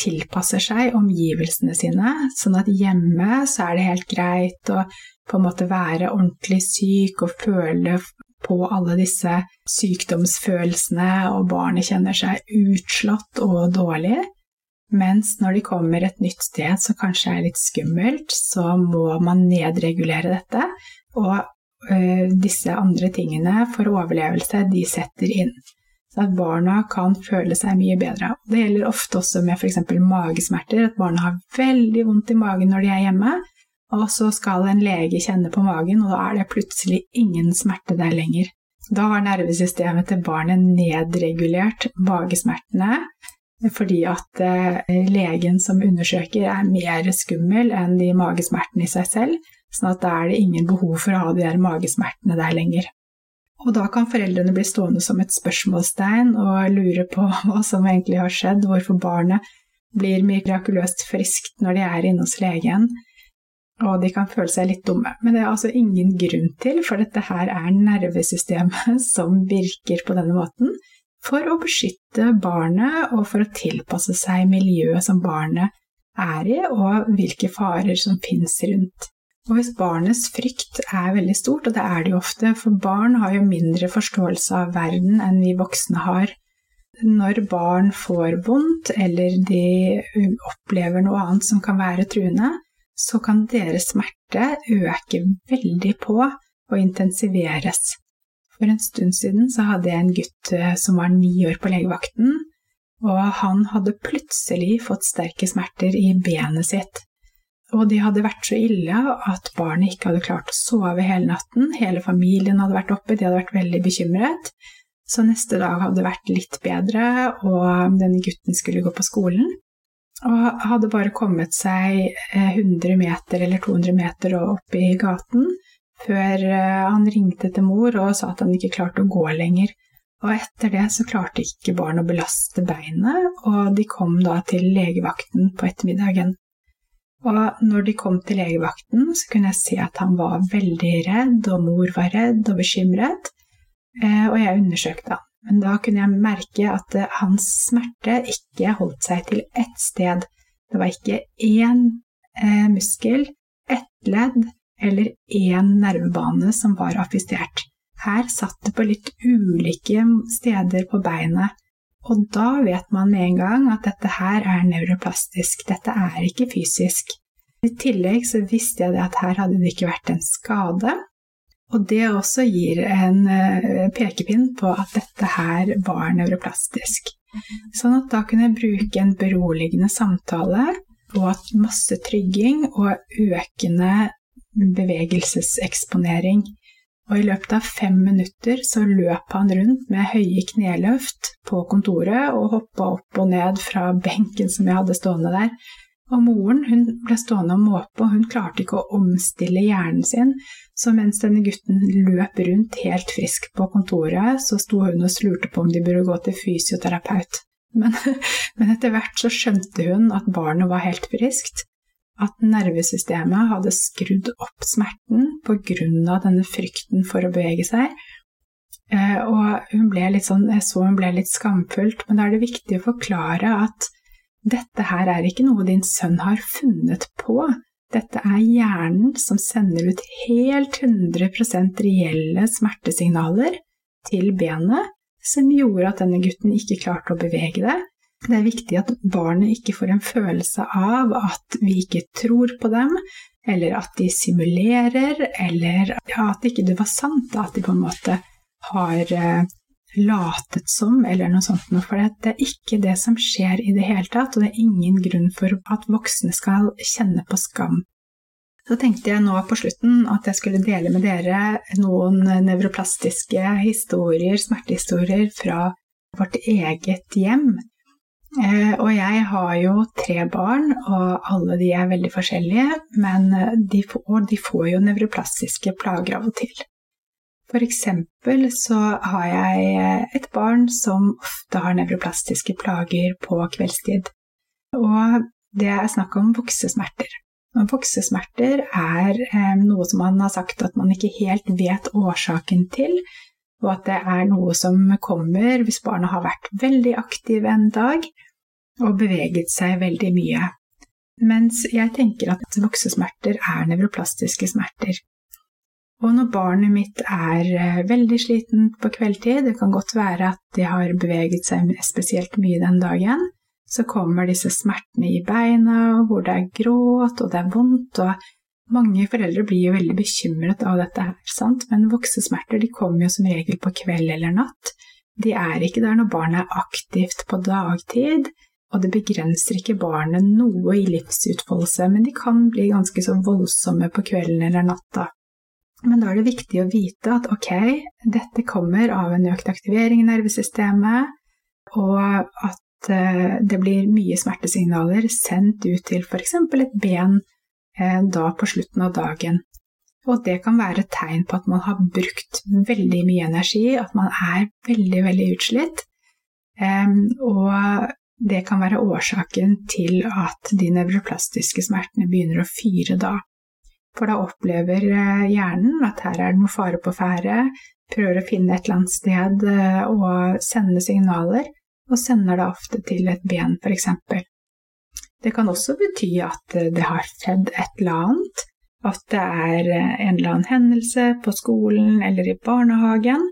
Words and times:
tilpasser 0.01 0.63
seg 0.63 0.97
omgivelsene 0.97 1.75
sine, 1.77 2.15
sånn 2.37 2.57
at 2.59 2.69
hjemme 2.69 3.43
så 3.49 3.69
er 3.69 3.77
det 3.77 3.87
helt 3.87 4.09
greit 4.09 4.73
å 4.73 4.83
på 5.29 5.37
en 5.37 5.45
måte 5.45 5.67
være 5.69 6.11
ordentlig 6.11 6.59
syk 6.65 7.23
og 7.25 7.37
føle 7.39 7.99
på 8.41 8.57
alle 8.65 8.97
disse 8.99 9.37
sykdomsfølelsene, 9.69 11.11
og 11.31 11.49
barnet 11.51 11.87
kjenner 11.91 12.17
seg 12.17 12.41
utslått 12.57 13.41
og 13.45 13.73
dårlig. 13.75 14.17
Mens 14.91 15.37
når 15.39 15.55
de 15.55 15.63
kommer 15.63 16.03
et 16.03 16.19
nytt 16.23 16.41
sted 16.43 16.81
som 16.83 16.97
kanskje 16.99 17.35
er 17.35 17.45
litt 17.45 17.59
skummelt, 17.61 18.33
så 18.33 18.73
må 18.81 19.21
man 19.23 19.45
nedregulere 19.47 20.33
dette, 20.33 20.65
og 21.15 21.37
ø, 21.37 21.45
øh, 21.95 22.33
disse 22.41 22.73
andre 22.75 23.11
tingene 23.13 23.69
for 23.75 23.87
overlevelse, 23.93 24.65
de 24.73 24.83
setter 24.89 25.31
inn 25.31 25.53
så 26.11 26.25
at 26.25 26.35
barna 26.35 26.81
kan 26.91 27.15
føle 27.15 27.55
seg 27.55 27.77
mye 27.79 27.97
bedre. 27.99 28.33
Det 28.49 28.59
gjelder 28.59 28.89
ofte 28.89 29.21
også 29.21 29.43
med 29.45 29.55
f.eks. 29.57 29.79
magesmerter, 30.03 30.89
at 30.89 30.97
barna 30.99 31.27
har 31.27 31.41
veldig 31.57 32.05
vondt 32.07 32.33
i 32.33 32.39
magen 32.39 32.73
når 32.73 32.85
de 32.85 32.91
er 32.91 33.03
hjemme, 33.07 33.35
og 33.95 34.07
så 34.11 34.29
skal 34.35 34.67
en 34.71 34.83
lege 34.83 35.19
kjenne 35.23 35.51
på 35.51 35.63
magen, 35.63 36.03
og 36.03 36.13
da 36.13 36.23
er 36.29 36.41
det 36.41 36.49
plutselig 36.51 37.03
ingen 37.17 37.51
smerte 37.55 37.97
der 37.99 38.13
lenger. 38.15 38.51
Da 38.91 39.07
har 39.13 39.23
nervesystemet 39.23 40.09
til 40.09 40.23
barnet 40.25 40.59
nedregulert 40.59 41.87
magesmertene, 41.95 42.99
fordi 43.71 44.01
at 44.09 44.41
eh, 44.41 45.11
legen 45.11 45.59
som 45.61 45.83
undersøker 45.85 46.47
er 46.49 46.67
mer 46.67 47.07
skummel 47.15 47.71
enn 47.77 47.99
de 47.99 48.09
magesmertene 48.17 48.87
i 48.87 48.91
seg 48.91 49.07
selv, 49.07 49.51
sånn 49.71 49.93
at 49.93 50.01
da 50.03 50.15
er 50.23 50.31
det 50.31 50.41
ingen 50.41 50.67
behov 50.67 50.97
for 51.03 51.15
å 51.15 51.21
ha 51.25 51.35
de 51.35 51.45
der 51.45 51.61
magesmertene 51.61 52.39
der 52.39 52.57
lenger. 52.57 52.89
Og 53.61 53.73
da 53.75 53.85
kan 53.93 54.09
foreldrene 54.09 54.53
bli 54.55 54.65
stående 54.65 55.03
som 55.03 55.19
et 55.21 55.33
spørsmålstegn 55.35 56.33
og 56.39 56.73
lure 56.73 57.05
på 57.11 57.27
hva 57.45 57.61
som 57.65 57.85
egentlig 57.85 58.21
har 58.21 58.33
skjedd, 58.33 58.67
hvorfor 58.69 58.99
barnet 59.01 59.45
blir 59.97 60.23
mirakuløst 60.23 61.05
friskt 61.09 61.61
når 61.63 61.77
de 61.77 61.87
er 61.87 62.07
inne 62.07 62.25
hos 62.25 62.37
legen, 62.41 62.87
og 63.81 64.01
de 64.03 64.11
kan 64.13 64.29
føle 64.29 64.51
seg 64.51 64.69
litt 64.69 64.85
dumme. 64.87 65.15
Men 65.25 65.35
det 65.35 65.41
er 65.43 65.49
altså 65.49 65.71
ingen 65.73 66.13
grunn 66.19 66.51
til, 66.61 66.81
for 66.85 67.01
dette 67.01 67.23
her 67.27 67.49
er 67.51 67.69
nervesystemet 67.75 69.01
som 69.15 69.43
virker 69.49 70.05
på 70.07 70.17
denne 70.17 70.37
måten 70.37 70.73
for 71.21 71.45
å 71.45 71.59
beskytte 71.61 72.31
barnet 72.41 73.13
og 73.13 73.27
for 73.29 73.43
å 73.43 73.53
tilpasse 73.53 74.15
seg 74.17 74.47
miljøet 74.49 75.05
som 75.05 75.21
barnet 75.21 75.69
er 76.17 76.47
i, 76.49 76.59
og 76.65 77.11
hvilke 77.15 77.49
farer 77.51 77.97
som 77.99 78.17
finnes 78.23 78.57
rundt. 78.67 79.11
Og 79.49 79.57
hvis 79.57 79.71
barnets 79.77 80.27
frykt 80.35 80.83
er 80.85 81.15
veldig 81.15 81.35
stort, 81.37 81.67
og 81.67 81.73
det 81.73 81.81
er 81.81 82.03
det 82.03 82.13
jo 82.13 82.19
ofte, 82.19 82.53
for 82.57 82.77
barn 82.83 83.17
har 83.23 83.33
jo 83.35 83.47
mindre 83.47 83.89
forståelse 83.89 84.57
av 84.59 84.75
verden 84.75 85.21
enn 85.23 85.39
vi 85.41 85.55
voksne 85.57 86.03
har. 86.05 86.33
Når 87.01 87.41
barn 87.49 87.89
får 87.95 88.37
vondt, 88.45 88.91
eller 88.93 89.39
de 89.47 90.35
opplever 90.51 91.01
noe 91.01 91.23
annet 91.23 91.47
som 91.47 91.63
kan 91.63 91.79
være 91.81 92.05
truende, 92.11 92.51
så 92.93 93.17
kan 93.23 93.47
deres 93.49 93.89
smerte 93.95 94.51
øke 94.69 95.23
veldig 95.49 95.95
på 96.03 96.19
og 96.21 96.77
intensiveres. 96.77 97.95
For 98.53 98.69
en 98.69 98.79
stund 98.79 99.15
siden 99.17 99.49
så 99.49 99.65
hadde 99.71 99.89
jeg 99.89 100.05
en 100.05 100.13
gutt 100.13 100.51
eh, 100.53 100.73
som 100.77 100.99
var 101.01 101.09
ni 101.09 101.33
år 101.49 101.57
på 101.61 101.71
legevakten, 101.73 102.35
og 103.01 103.21
han 103.41 103.63
hadde 103.71 103.97
plutselig 104.05 104.83
fått 104.85 105.07
sterke 105.07 105.49
smerter 105.49 105.97
i 105.97 106.11
benet 106.21 106.69
sitt. 106.69 107.01
Og 107.77 107.87
de 107.87 108.01
hadde 108.03 108.23
vært 108.25 108.43
så 108.47 108.57
ille 108.59 109.01
at 109.31 109.51
barnet 109.55 109.93
ikke 109.93 110.11
hadde 110.11 110.25
klart 110.25 110.51
å 110.51 110.57
sove 110.57 111.05
hele 111.05 111.29
natten. 111.29 111.71
Hele 111.79 112.03
familien 112.03 112.59
hadde 112.59 112.75
vært 112.75 112.93
oppe, 112.97 113.15
de 113.15 113.27
hadde 113.27 113.39
vært 113.39 113.55
veldig 113.55 113.81
bekymret. 113.85 114.51
Så 115.07 115.23
neste 115.27 115.59
dag 115.59 115.79
hadde 115.79 116.03
vært 116.05 116.31
litt 116.31 116.59
bedre, 116.63 117.05
og 117.47 117.97
denne 117.99 118.21
gutten 118.23 118.55
skulle 118.55 118.83
gå 118.83 118.93
på 118.95 119.05
skolen. 119.07 119.47
Og 120.27 120.65
hadde 120.67 120.91
bare 120.91 121.13
kommet 121.15 121.55
seg 121.55 122.11
100 122.35 122.97
meter 122.99 123.41
eller 123.47 123.63
200 123.63 123.95
meter 123.97 124.35
opp 124.37 124.77
i 124.77 124.91
gaten 124.99 125.47
før 126.05 126.43
eh, 126.45 126.83
han 126.89 127.07
ringte 127.13 127.51
til 127.53 127.65
mor 127.65 127.95
og 128.01 128.13
sa 128.17 128.31
at 128.31 128.43
han 128.43 128.53
ikke 128.55 128.73
klarte 128.77 129.03
å 129.03 129.09
gå 129.11 129.25
lenger. 129.37 129.73
Og 130.21 130.35
etter 130.35 130.69
det 130.73 130.85
så 130.93 131.05
klarte 131.09 131.41
ikke 131.41 131.73
barn 131.77 132.01
å 132.01 132.05
belaste 132.05 132.61
beinet, 132.65 133.41
og 133.49 133.73
de 133.77 133.87
kom 133.89 134.19
da 134.21 134.37
til 134.45 134.67
legevakten 134.75 135.49
på 135.57 135.65
ettermiddagen. 135.65 136.35
Og 137.21 137.61
når 137.61 137.83
de 137.85 137.93
kom 137.97 138.17
til 138.25 138.39
legevakten, 138.41 139.11
så 139.13 139.27
kunne 139.31 139.51
jeg 139.51 139.59
se 139.59 139.77
at 139.83 139.99
han 140.01 140.15
var 140.17 140.41
veldig 140.51 140.93
redd, 141.05 141.49
og 141.53 141.67
mor 141.67 141.91
var 141.95 142.09
redd 142.15 142.49
og 142.49 142.57
bekymret, 142.57 143.29
eh, 144.01 144.25
og 144.29 144.39
jeg 144.41 144.61
undersøkte 144.63 145.13
han. 145.13 145.27
Men 145.45 145.61
da 145.61 145.75
kunne 145.81 146.01
jeg 146.03 146.21
merke 146.23 146.69
at 146.69 146.97
eh, 146.97 147.19
hans 147.21 147.45
smerte 147.67 148.21
ikke 148.33 148.75
holdt 148.79 149.05
seg 149.05 149.27
til 149.29 149.43
ett 149.57 149.77
sted. 149.81 150.25
Det 150.71 150.81
var 150.81 150.93
ikke 150.93 151.21
én 151.45 151.85
eh, 152.41 152.67
muskel, 152.73 153.27
ett 153.69 154.09
ledd 154.09 154.41
eller 154.81 155.13
én 155.29 155.75
nervebane 155.81 156.53
som 156.57 156.73
var 156.79 156.97
affistert. 157.01 157.67
Her 158.01 158.25
satt 158.33 158.57
det 158.65 158.73
på 158.73 158.85
litt 158.87 159.11
ulike 159.21 160.07
steder 160.39 160.87
på 160.89 161.01
beinet, 161.05 161.53
og 162.09 162.25
da 162.33 162.49
vet 162.65 162.87
man 162.93 163.11
med 163.13 163.25
en 163.27 163.37
gang 163.37 163.67
at 163.73 163.85
dette 163.85 164.09
her 164.17 164.45
er 164.55 164.65
neuroplastisk, 164.65 165.67
dette 165.69 165.93
er 165.93 166.21
ikke 166.25 166.49
fysisk. 166.53 167.13
I 167.61 167.69
tillegg 167.77 168.25
så 168.25 168.41
visste 168.49 168.87
jeg 168.87 168.97
at 168.97 169.19
her 169.21 169.37
hadde 169.37 169.59
det 169.61 169.75
ikke 169.75 169.91
vært 169.91 170.09
en 170.09 170.23
skade, 170.25 170.95
og 171.71 171.83
det 171.87 172.03
også 172.09 172.43
gir 172.49 172.81
en 172.83 173.19
eh, 173.31 173.89
pekepinn 173.95 174.49
på 174.59 174.71
at 174.73 174.95
dette 174.97 175.29
her 175.37 175.75
var 175.85 176.09
neuroplastisk. 176.17 177.13
Sånn 177.77 177.95
at 178.01 178.09
da 178.11 178.25
kunne 178.27 178.49
jeg 178.49 178.57
bruke 178.57 178.99
en 178.99 179.13
beroligende 179.19 179.87
samtale 179.91 180.71
og 181.15 181.53
masse 181.59 181.95
trygging 182.03 182.65
og 182.71 182.97
økende 183.21 184.09
bevegelseseksponering 184.75 186.43
og 187.11 187.19
i 187.19 187.27
løpet 187.27 187.53
av 187.57 187.67
fem 187.67 187.97
minutter 188.05 188.61
så 188.63 188.85
løp 188.87 189.33
han 189.35 189.51
rundt 189.51 189.89
med 189.91 190.11
høye 190.13 190.45
kneløft 190.53 191.33
på 191.47 191.65
kontoret 191.67 192.31
og 192.31 192.53
hoppa 192.55 192.87
opp 192.95 193.19
og 193.19 193.31
ned 193.33 193.59
fra 193.59 193.89
benken 193.91 194.51
som 194.51 194.69
jeg 194.69 194.77
hadde 194.79 194.95
stående 194.95 195.33
der. 195.33 195.51
Og 196.11 196.23
moren 196.23 196.63
hun 196.67 196.85
ble 197.05 197.15
stående 197.19 197.55
og 197.55 197.63
måpe, 197.63 198.03
og 198.03 198.13
hun 198.13 198.23
klarte 198.31 198.63
ikke 198.63 198.79
å 198.79 198.97
omstille 198.97 199.63
hjernen 199.63 200.03
sin, 200.07 200.33
så 200.75 200.91
mens 200.95 201.21
denne 201.23 201.43
gutten 201.43 201.83
løp 202.07 202.39
rundt 202.47 202.79
helt 202.83 203.13
frisk 203.15 203.47
på 203.55 203.67
kontoret, 203.75 204.43
så 204.43 204.59
sto 204.59 204.81
hun 204.83 205.03
og 205.03 205.11
slurte 205.11 205.51
på 205.51 205.63
om 205.63 205.71
de 205.71 205.83
burde 205.83 206.03
gå 206.07 206.17
til 206.25 206.35
fysioterapeut. 206.35 207.43
Men, 207.79 207.95
men 208.59 208.73
etter 208.75 208.91
hvert 208.91 209.19
så 209.19 209.31
skjønte 209.31 209.87
hun 209.87 210.11
at 210.15 210.27
barnet 210.35 210.71
var 210.71 210.83
helt 210.83 211.07
friskt, 211.11 211.63
at 212.21 212.43
nervesystemet 212.43 213.51
hadde 213.53 213.73
skrudd 213.75 214.31
opp 214.37 214.65
smerten 214.67 215.39
pga. 215.45 216.19
denne 216.23 216.43
frykten 216.45 217.05
for 217.07 217.25
å 217.25 217.31
bevege 217.33 217.65
seg. 217.65 217.95
Eh, 218.91 219.19
og 219.23 219.71
hun 219.71 219.87
ble 219.91 220.09
litt 220.11 220.27
sånn, 220.27 220.49
jeg 220.51 220.65
så 220.67 220.83
hun 220.83 220.97
ble 220.99 221.13
litt 221.15 221.31
skamfullt, 221.31 222.03
men 222.07 222.19
da 222.19 222.27
er 222.27 222.35
det 222.35 222.43
viktig 222.43 222.77
å 222.77 222.85
forklare 222.89 223.55
at 223.63 223.87
dette 224.41 224.87
her 224.89 225.07
er 225.07 225.27
ikke 225.27 225.45
noe 225.45 225.65
din 225.67 225.83
sønn 225.85 226.19
har 226.19 226.41
funnet 226.43 227.07
på. 227.21 227.45
Dette 227.91 228.23
er 228.23 228.39
hjernen 228.39 229.15
som 229.19 229.39
sender 229.39 229.91
ut 229.91 230.01
helt 230.25 230.79
100 230.81 231.79
reelle 231.83 232.47
smertesignaler 232.47 233.59
til 234.07 234.31
benet, 234.35 234.91
som 235.21 235.51
gjorde 235.53 235.89
at 235.89 236.01
denne 236.01 236.21
gutten 236.23 236.55
ikke 236.55 236.79
klarte 236.81 237.13
å 237.13 237.19
bevege 237.19 237.61
det, 237.63 237.77
det 238.27 238.37
er 238.37 238.45
viktig 238.45 238.77
at 238.77 238.91
barnet 239.01 239.55
ikke 239.55 239.75
får 239.79 239.93
en 239.95 240.03
følelse 240.05 240.65
av 240.77 241.13
at 241.17 241.57
vi 241.61 241.79
ikke 241.81 242.03
tror 242.17 242.53
på 242.61 242.69
dem, 242.73 242.93
eller 243.47 243.79
at 243.79 243.95
de 243.97 244.09
simulerer, 244.13 245.23
eller 245.41 245.95
ja, 245.95 246.27
at 246.27 246.45
ikke 246.45 246.65
det 246.67 246.77
var 246.79 246.89
sant, 246.89 247.33
at 247.33 247.55
de 247.57 247.63
på 247.65 247.73
en 247.73 247.81
måte 247.81 248.19
har 248.69 249.13
eh, 249.17 249.47
latet 249.97 250.69
som, 250.69 251.01
eller 251.05 251.31
noe 251.31 251.41
sånt 251.43 251.71
noe. 251.73 251.81
For 251.81 251.97
det 251.97 252.35
er 252.35 252.43
ikke 252.45 252.79
det 252.83 252.97
som 253.01 253.17
skjer 253.17 253.63
i 253.63 253.73
det 253.75 253.87
hele 253.87 254.07
tatt, 254.11 254.37
og 254.37 254.45
det 254.45 254.51
er 254.51 254.61
ingen 254.61 255.01
grunn 255.03 255.31
for 255.35 255.57
at 255.73 255.89
voksne 255.89 256.33
skal 256.35 256.71
kjenne 256.77 257.25
på 257.29 257.39
skam. 257.41 257.81
Så 258.69 258.77
tenkte 258.77 259.09
jeg 259.09 259.23
nå 259.25 259.39
på 259.49 259.57
slutten 259.57 260.05
at 260.13 260.27
jeg 260.29 260.37
skulle 260.37 260.61
dele 260.63 260.91
med 260.93 261.01
dere 261.03 261.57
noen 261.81 262.21
nevroplastiske 262.45 263.55
historier, 263.63 264.37
smertehistorier, 264.37 265.31
fra 265.33 265.71
vårt 266.19 266.37
eget 266.45 267.17
hjem. 267.17 267.55
Eh, 268.39 268.73
og 268.79 268.87
jeg 268.95 269.23
har 269.27 269.53
jo 269.59 269.73
tre 269.97 270.23
barn, 270.31 270.69
og 270.87 271.33
alle 271.33 271.57
de 271.59 271.71
er 271.75 271.89
veldig 271.91 272.11
forskjellige, 272.13 272.67
men 273.03 273.27
de 273.71 273.81
får, 273.83 274.27
de 274.29 274.37
får 274.39 274.69
jo 274.71 274.83
nevroplastiske 274.85 275.75
plager 275.81 276.19
av 276.19 276.29
og 276.29 276.37
til. 276.39 276.53
For 277.51 277.63
eksempel 277.65 278.45
så 278.55 278.79
har 279.03 279.25
jeg 279.27 280.05
et 280.15 280.29
barn 280.31 280.69
som 280.71 281.09
ofte 281.19 281.59
har 281.59 281.75
nevroplastiske 281.75 282.55
plager 282.61 283.17
på 283.25 283.41
kveldstid. 283.57 284.07
Og 284.79 285.27
det 285.59 285.67
er 285.67 285.91
snakk 285.91 286.15
om 286.15 286.31
voksesmerter. 286.37 287.11
Og 287.59 287.67
voksesmerter 287.73 288.63
er 288.63 289.17
eh, 289.25 289.55
noe 289.59 289.83
som 289.89 289.99
man 290.05 290.21
har 290.23 290.31
sagt 290.31 290.63
at 290.63 290.77
man 290.79 290.93
ikke 290.95 291.11
helt 291.17 291.51
vet 291.59 291.89
årsaken 291.91 292.69
til, 292.71 292.95
og 293.61 293.69
at 293.75 293.85
det 293.89 293.99
er 294.15 294.25
noe 294.29 294.55
som 294.57 294.77
kommer 295.01 295.63
hvis 295.65 295.81
barna 295.85 296.09
har 296.11 296.25
vært 296.25 296.49
veldig 296.63 296.95
aktive 297.01 297.51
en 297.51 297.69
dag 297.73 298.07
og 298.81 298.97
beveget 298.97 299.51
seg 299.53 299.77
veldig 299.81 300.11
mye. 300.15 300.49
Mens 301.21 301.65
jeg 301.69 301.93
tenker 301.93 302.33
at 302.33 302.57
voksesmerter 302.57 303.37
er 303.37 303.67
nevroplastiske 303.69 304.49
smerter. 304.49 304.97
Og 306.01 306.15
når 306.17 306.31
barnet 306.33 306.73
mitt 306.73 307.03
er 307.05 307.45
eh, 307.45 307.81
veldig 307.85 308.17
sliten 308.17 308.71
på 308.81 308.89
kveldtid, 308.95 309.43
det 309.45 309.53
kan 309.59 309.73
godt 309.73 309.93
være 309.93 310.31
at 310.33 310.41
de 310.57 310.65
har 310.65 310.95
beveget 310.97 311.45
seg 311.45 311.75
spesielt 311.85 312.39
mye 312.41 312.57
den 312.63 312.79
dagen, 312.81 313.27
så 313.69 313.85
kommer 313.87 314.25
disse 314.25 314.49
smertene 314.49 315.11
i 315.13 315.21
beina, 315.27 316.01
hvor 316.09 316.25
det 316.25 316.33
er 316.33 316.49
gråt 316.57 317.21
og 317.21 317.29
det 317.31 317.39
er 317.39 317.51
vondt, 317.53 318.01
og 318.01 318.25
mange 318.75 319.07
foreldre 319.11 319.43
blir 319.47 319.67
jo 319.67 319.75
veldig 319.75 319.95
bekymret 319.97 320.63
av 320.67 320.79
dette 320.81 321.07
her, 321.09 321.17
sant? 321.27 321.67
men 321.71 321.89
voksesmerter 321.91 322.63
kommer 322.75 323.05
jo 323.05 323.11
som 323.15 323.27
regel 323.29 323.59
på 323.61 323.73
kveld 323.83 324.13
eller 324.15 324.33
natt. 324.35 324.73
De 325.21 325.33
er 325.37 325.63
ikke 325.65 325.83
der 325.83 325.97
når 325.99 326.09
barnet 326.11 326.45
er 326.45 326.61
aktivt 326.63 327.25
på 327.29 327.41
dagtid, 327.45 328.31
og 328.71 328.83
det 328.83 328.91
begrenser 328.93 329.59
ikke 329.59 329.79
barnet 329.79 330.23
noe 330.23 330.77
i 330.79 330.85
livsutfoldelse, 330.87 331.89
men 331.91 332.05
de 332.07 332.13
kan 332.15 332.45
bli 332.53 332.69
ganske 332.71 333.03
så 333.03 333.17
voldsomme 333.25 333.91
på 333.91 334.05
kvelden 334.13 334.45
eller 334.47 334.63
natta. 334.67 335.09
Men 335.83 336.01
da 336.01 336.11
er 336.11 336.19
det 336.19 336.29
viktig 336.29 336.61
å 336.61 336.69
vite 336.71 337.15
at 337.15 337.27
ok, 337.33 337.49
dette 338.13 338.45
kommer 338.47 338.93
av 338.95 339.15
en 339.15 339.27
økt 339.33 339.49
aktivering 339.51 340.03
i 340.03 340.07
nervesystemet, 340.07 341.11
og 341.81 341.99
at 342.47 342.91
eh, 342.93 343.37
det 343.41 343.59
blir 343.61 343.89
mye 343.91 344.17
smertesignaler 344.19 345.07
sendt 345.11 345.65
ut 345.65 345.83
til 345.87 346.05
f.eks. 346.05 346.35
et 346.37 346.75
ben 346.81 347.19
da 347.77 348.25
på 348.37 348.49
slutten 348.49 348.83
av 348.83 348.91
dagen. 348.93 349.39
Og 350.09 350.23
det 350.25 350.39
kan 350.43 350.57
være 350.59 350.83
et 350.83 350.91
tegn 350.91 351.23
på 351.29 351.37
at 351.37 351.47
man 351.49 351.61
har 351.65 351.79
brukt 351.79 352.41
veldig 352.67 353.01
mye 353.07 353.29
energi, 353.29 353.77
at 353.79 353.95
man 353.97 354.09
er 354.11 354.49
veldig, 354.67 355.03
veldig 355.05 355.27
utslitt. 355.37 355.83
Og 356.61 357.91
det 358.29 358.43
kan 358.47 358.61
være 358.61 358.81
årsaken 358.81 359.55
til 359.69 360.03
at 360.05 360.53
de 360.59 360.69
nevroplastiske 360.73 361.63
smertene 361.65 362.09
begynner 362.09 362.43
å 362.43 362.49
fyre 362.49 362.97
da. 363.01 363.15
For 363.97 364.07
da 364.07 364.19
opplever 364.23 364.85
eh, 364.87 365.23
hjernen 365.33 365.81
at 365.83 366.03
her 366.05 366.19
er 366.19 366.35
det 366.35 366.41
noe 366.41 366.51
fare 366.51 366.79
på 366.83 366.93
ferde, 366.95 367.49
prøver 367.91 368.21
å 368.21 368.27
finne 368.27 368.55
et 368.55 368.67
eller 368.67 368.77
annet 368.77 368.93
sted 368.93 369.47
eh, 369.51 369.81
og 369.89 370.37
sende 370.45 370.83
signaler, 370.83 371.49
og 371.91 371.99
sender 371.99 372.39
det 372.39 372.47
ofte 372.47 372.79
til 372.87 373.09
et 373.11 373.25
ben, 373.27 373.57
f.eks. 373.59 373.89
Det 375.21 375.33
kan 375.35 375.49
også 375.51 375.77
bety 375.79 376.15
at 376.25 376.55
eh, 376.57 376.71
det 376.73 376.87
har 376.87 377.05
skjedd 377.05 377.51
et 377.53 377.81
eller 377.81 378.07
annet, 378.07 378.45
at 378.87 379.03
det 379.13 379.21
er 379.21 379.69
eh, 379.69 379.93
en 380.07 380.17
eller 380.17 380.33
annen 380.33 380.49
hendelse 380.49 381.11
på 381.23 381.33
skolen 381.37 382.01
eller 382.05 382.29
i 382.31 382.39
barnehagen. 382.45 383.27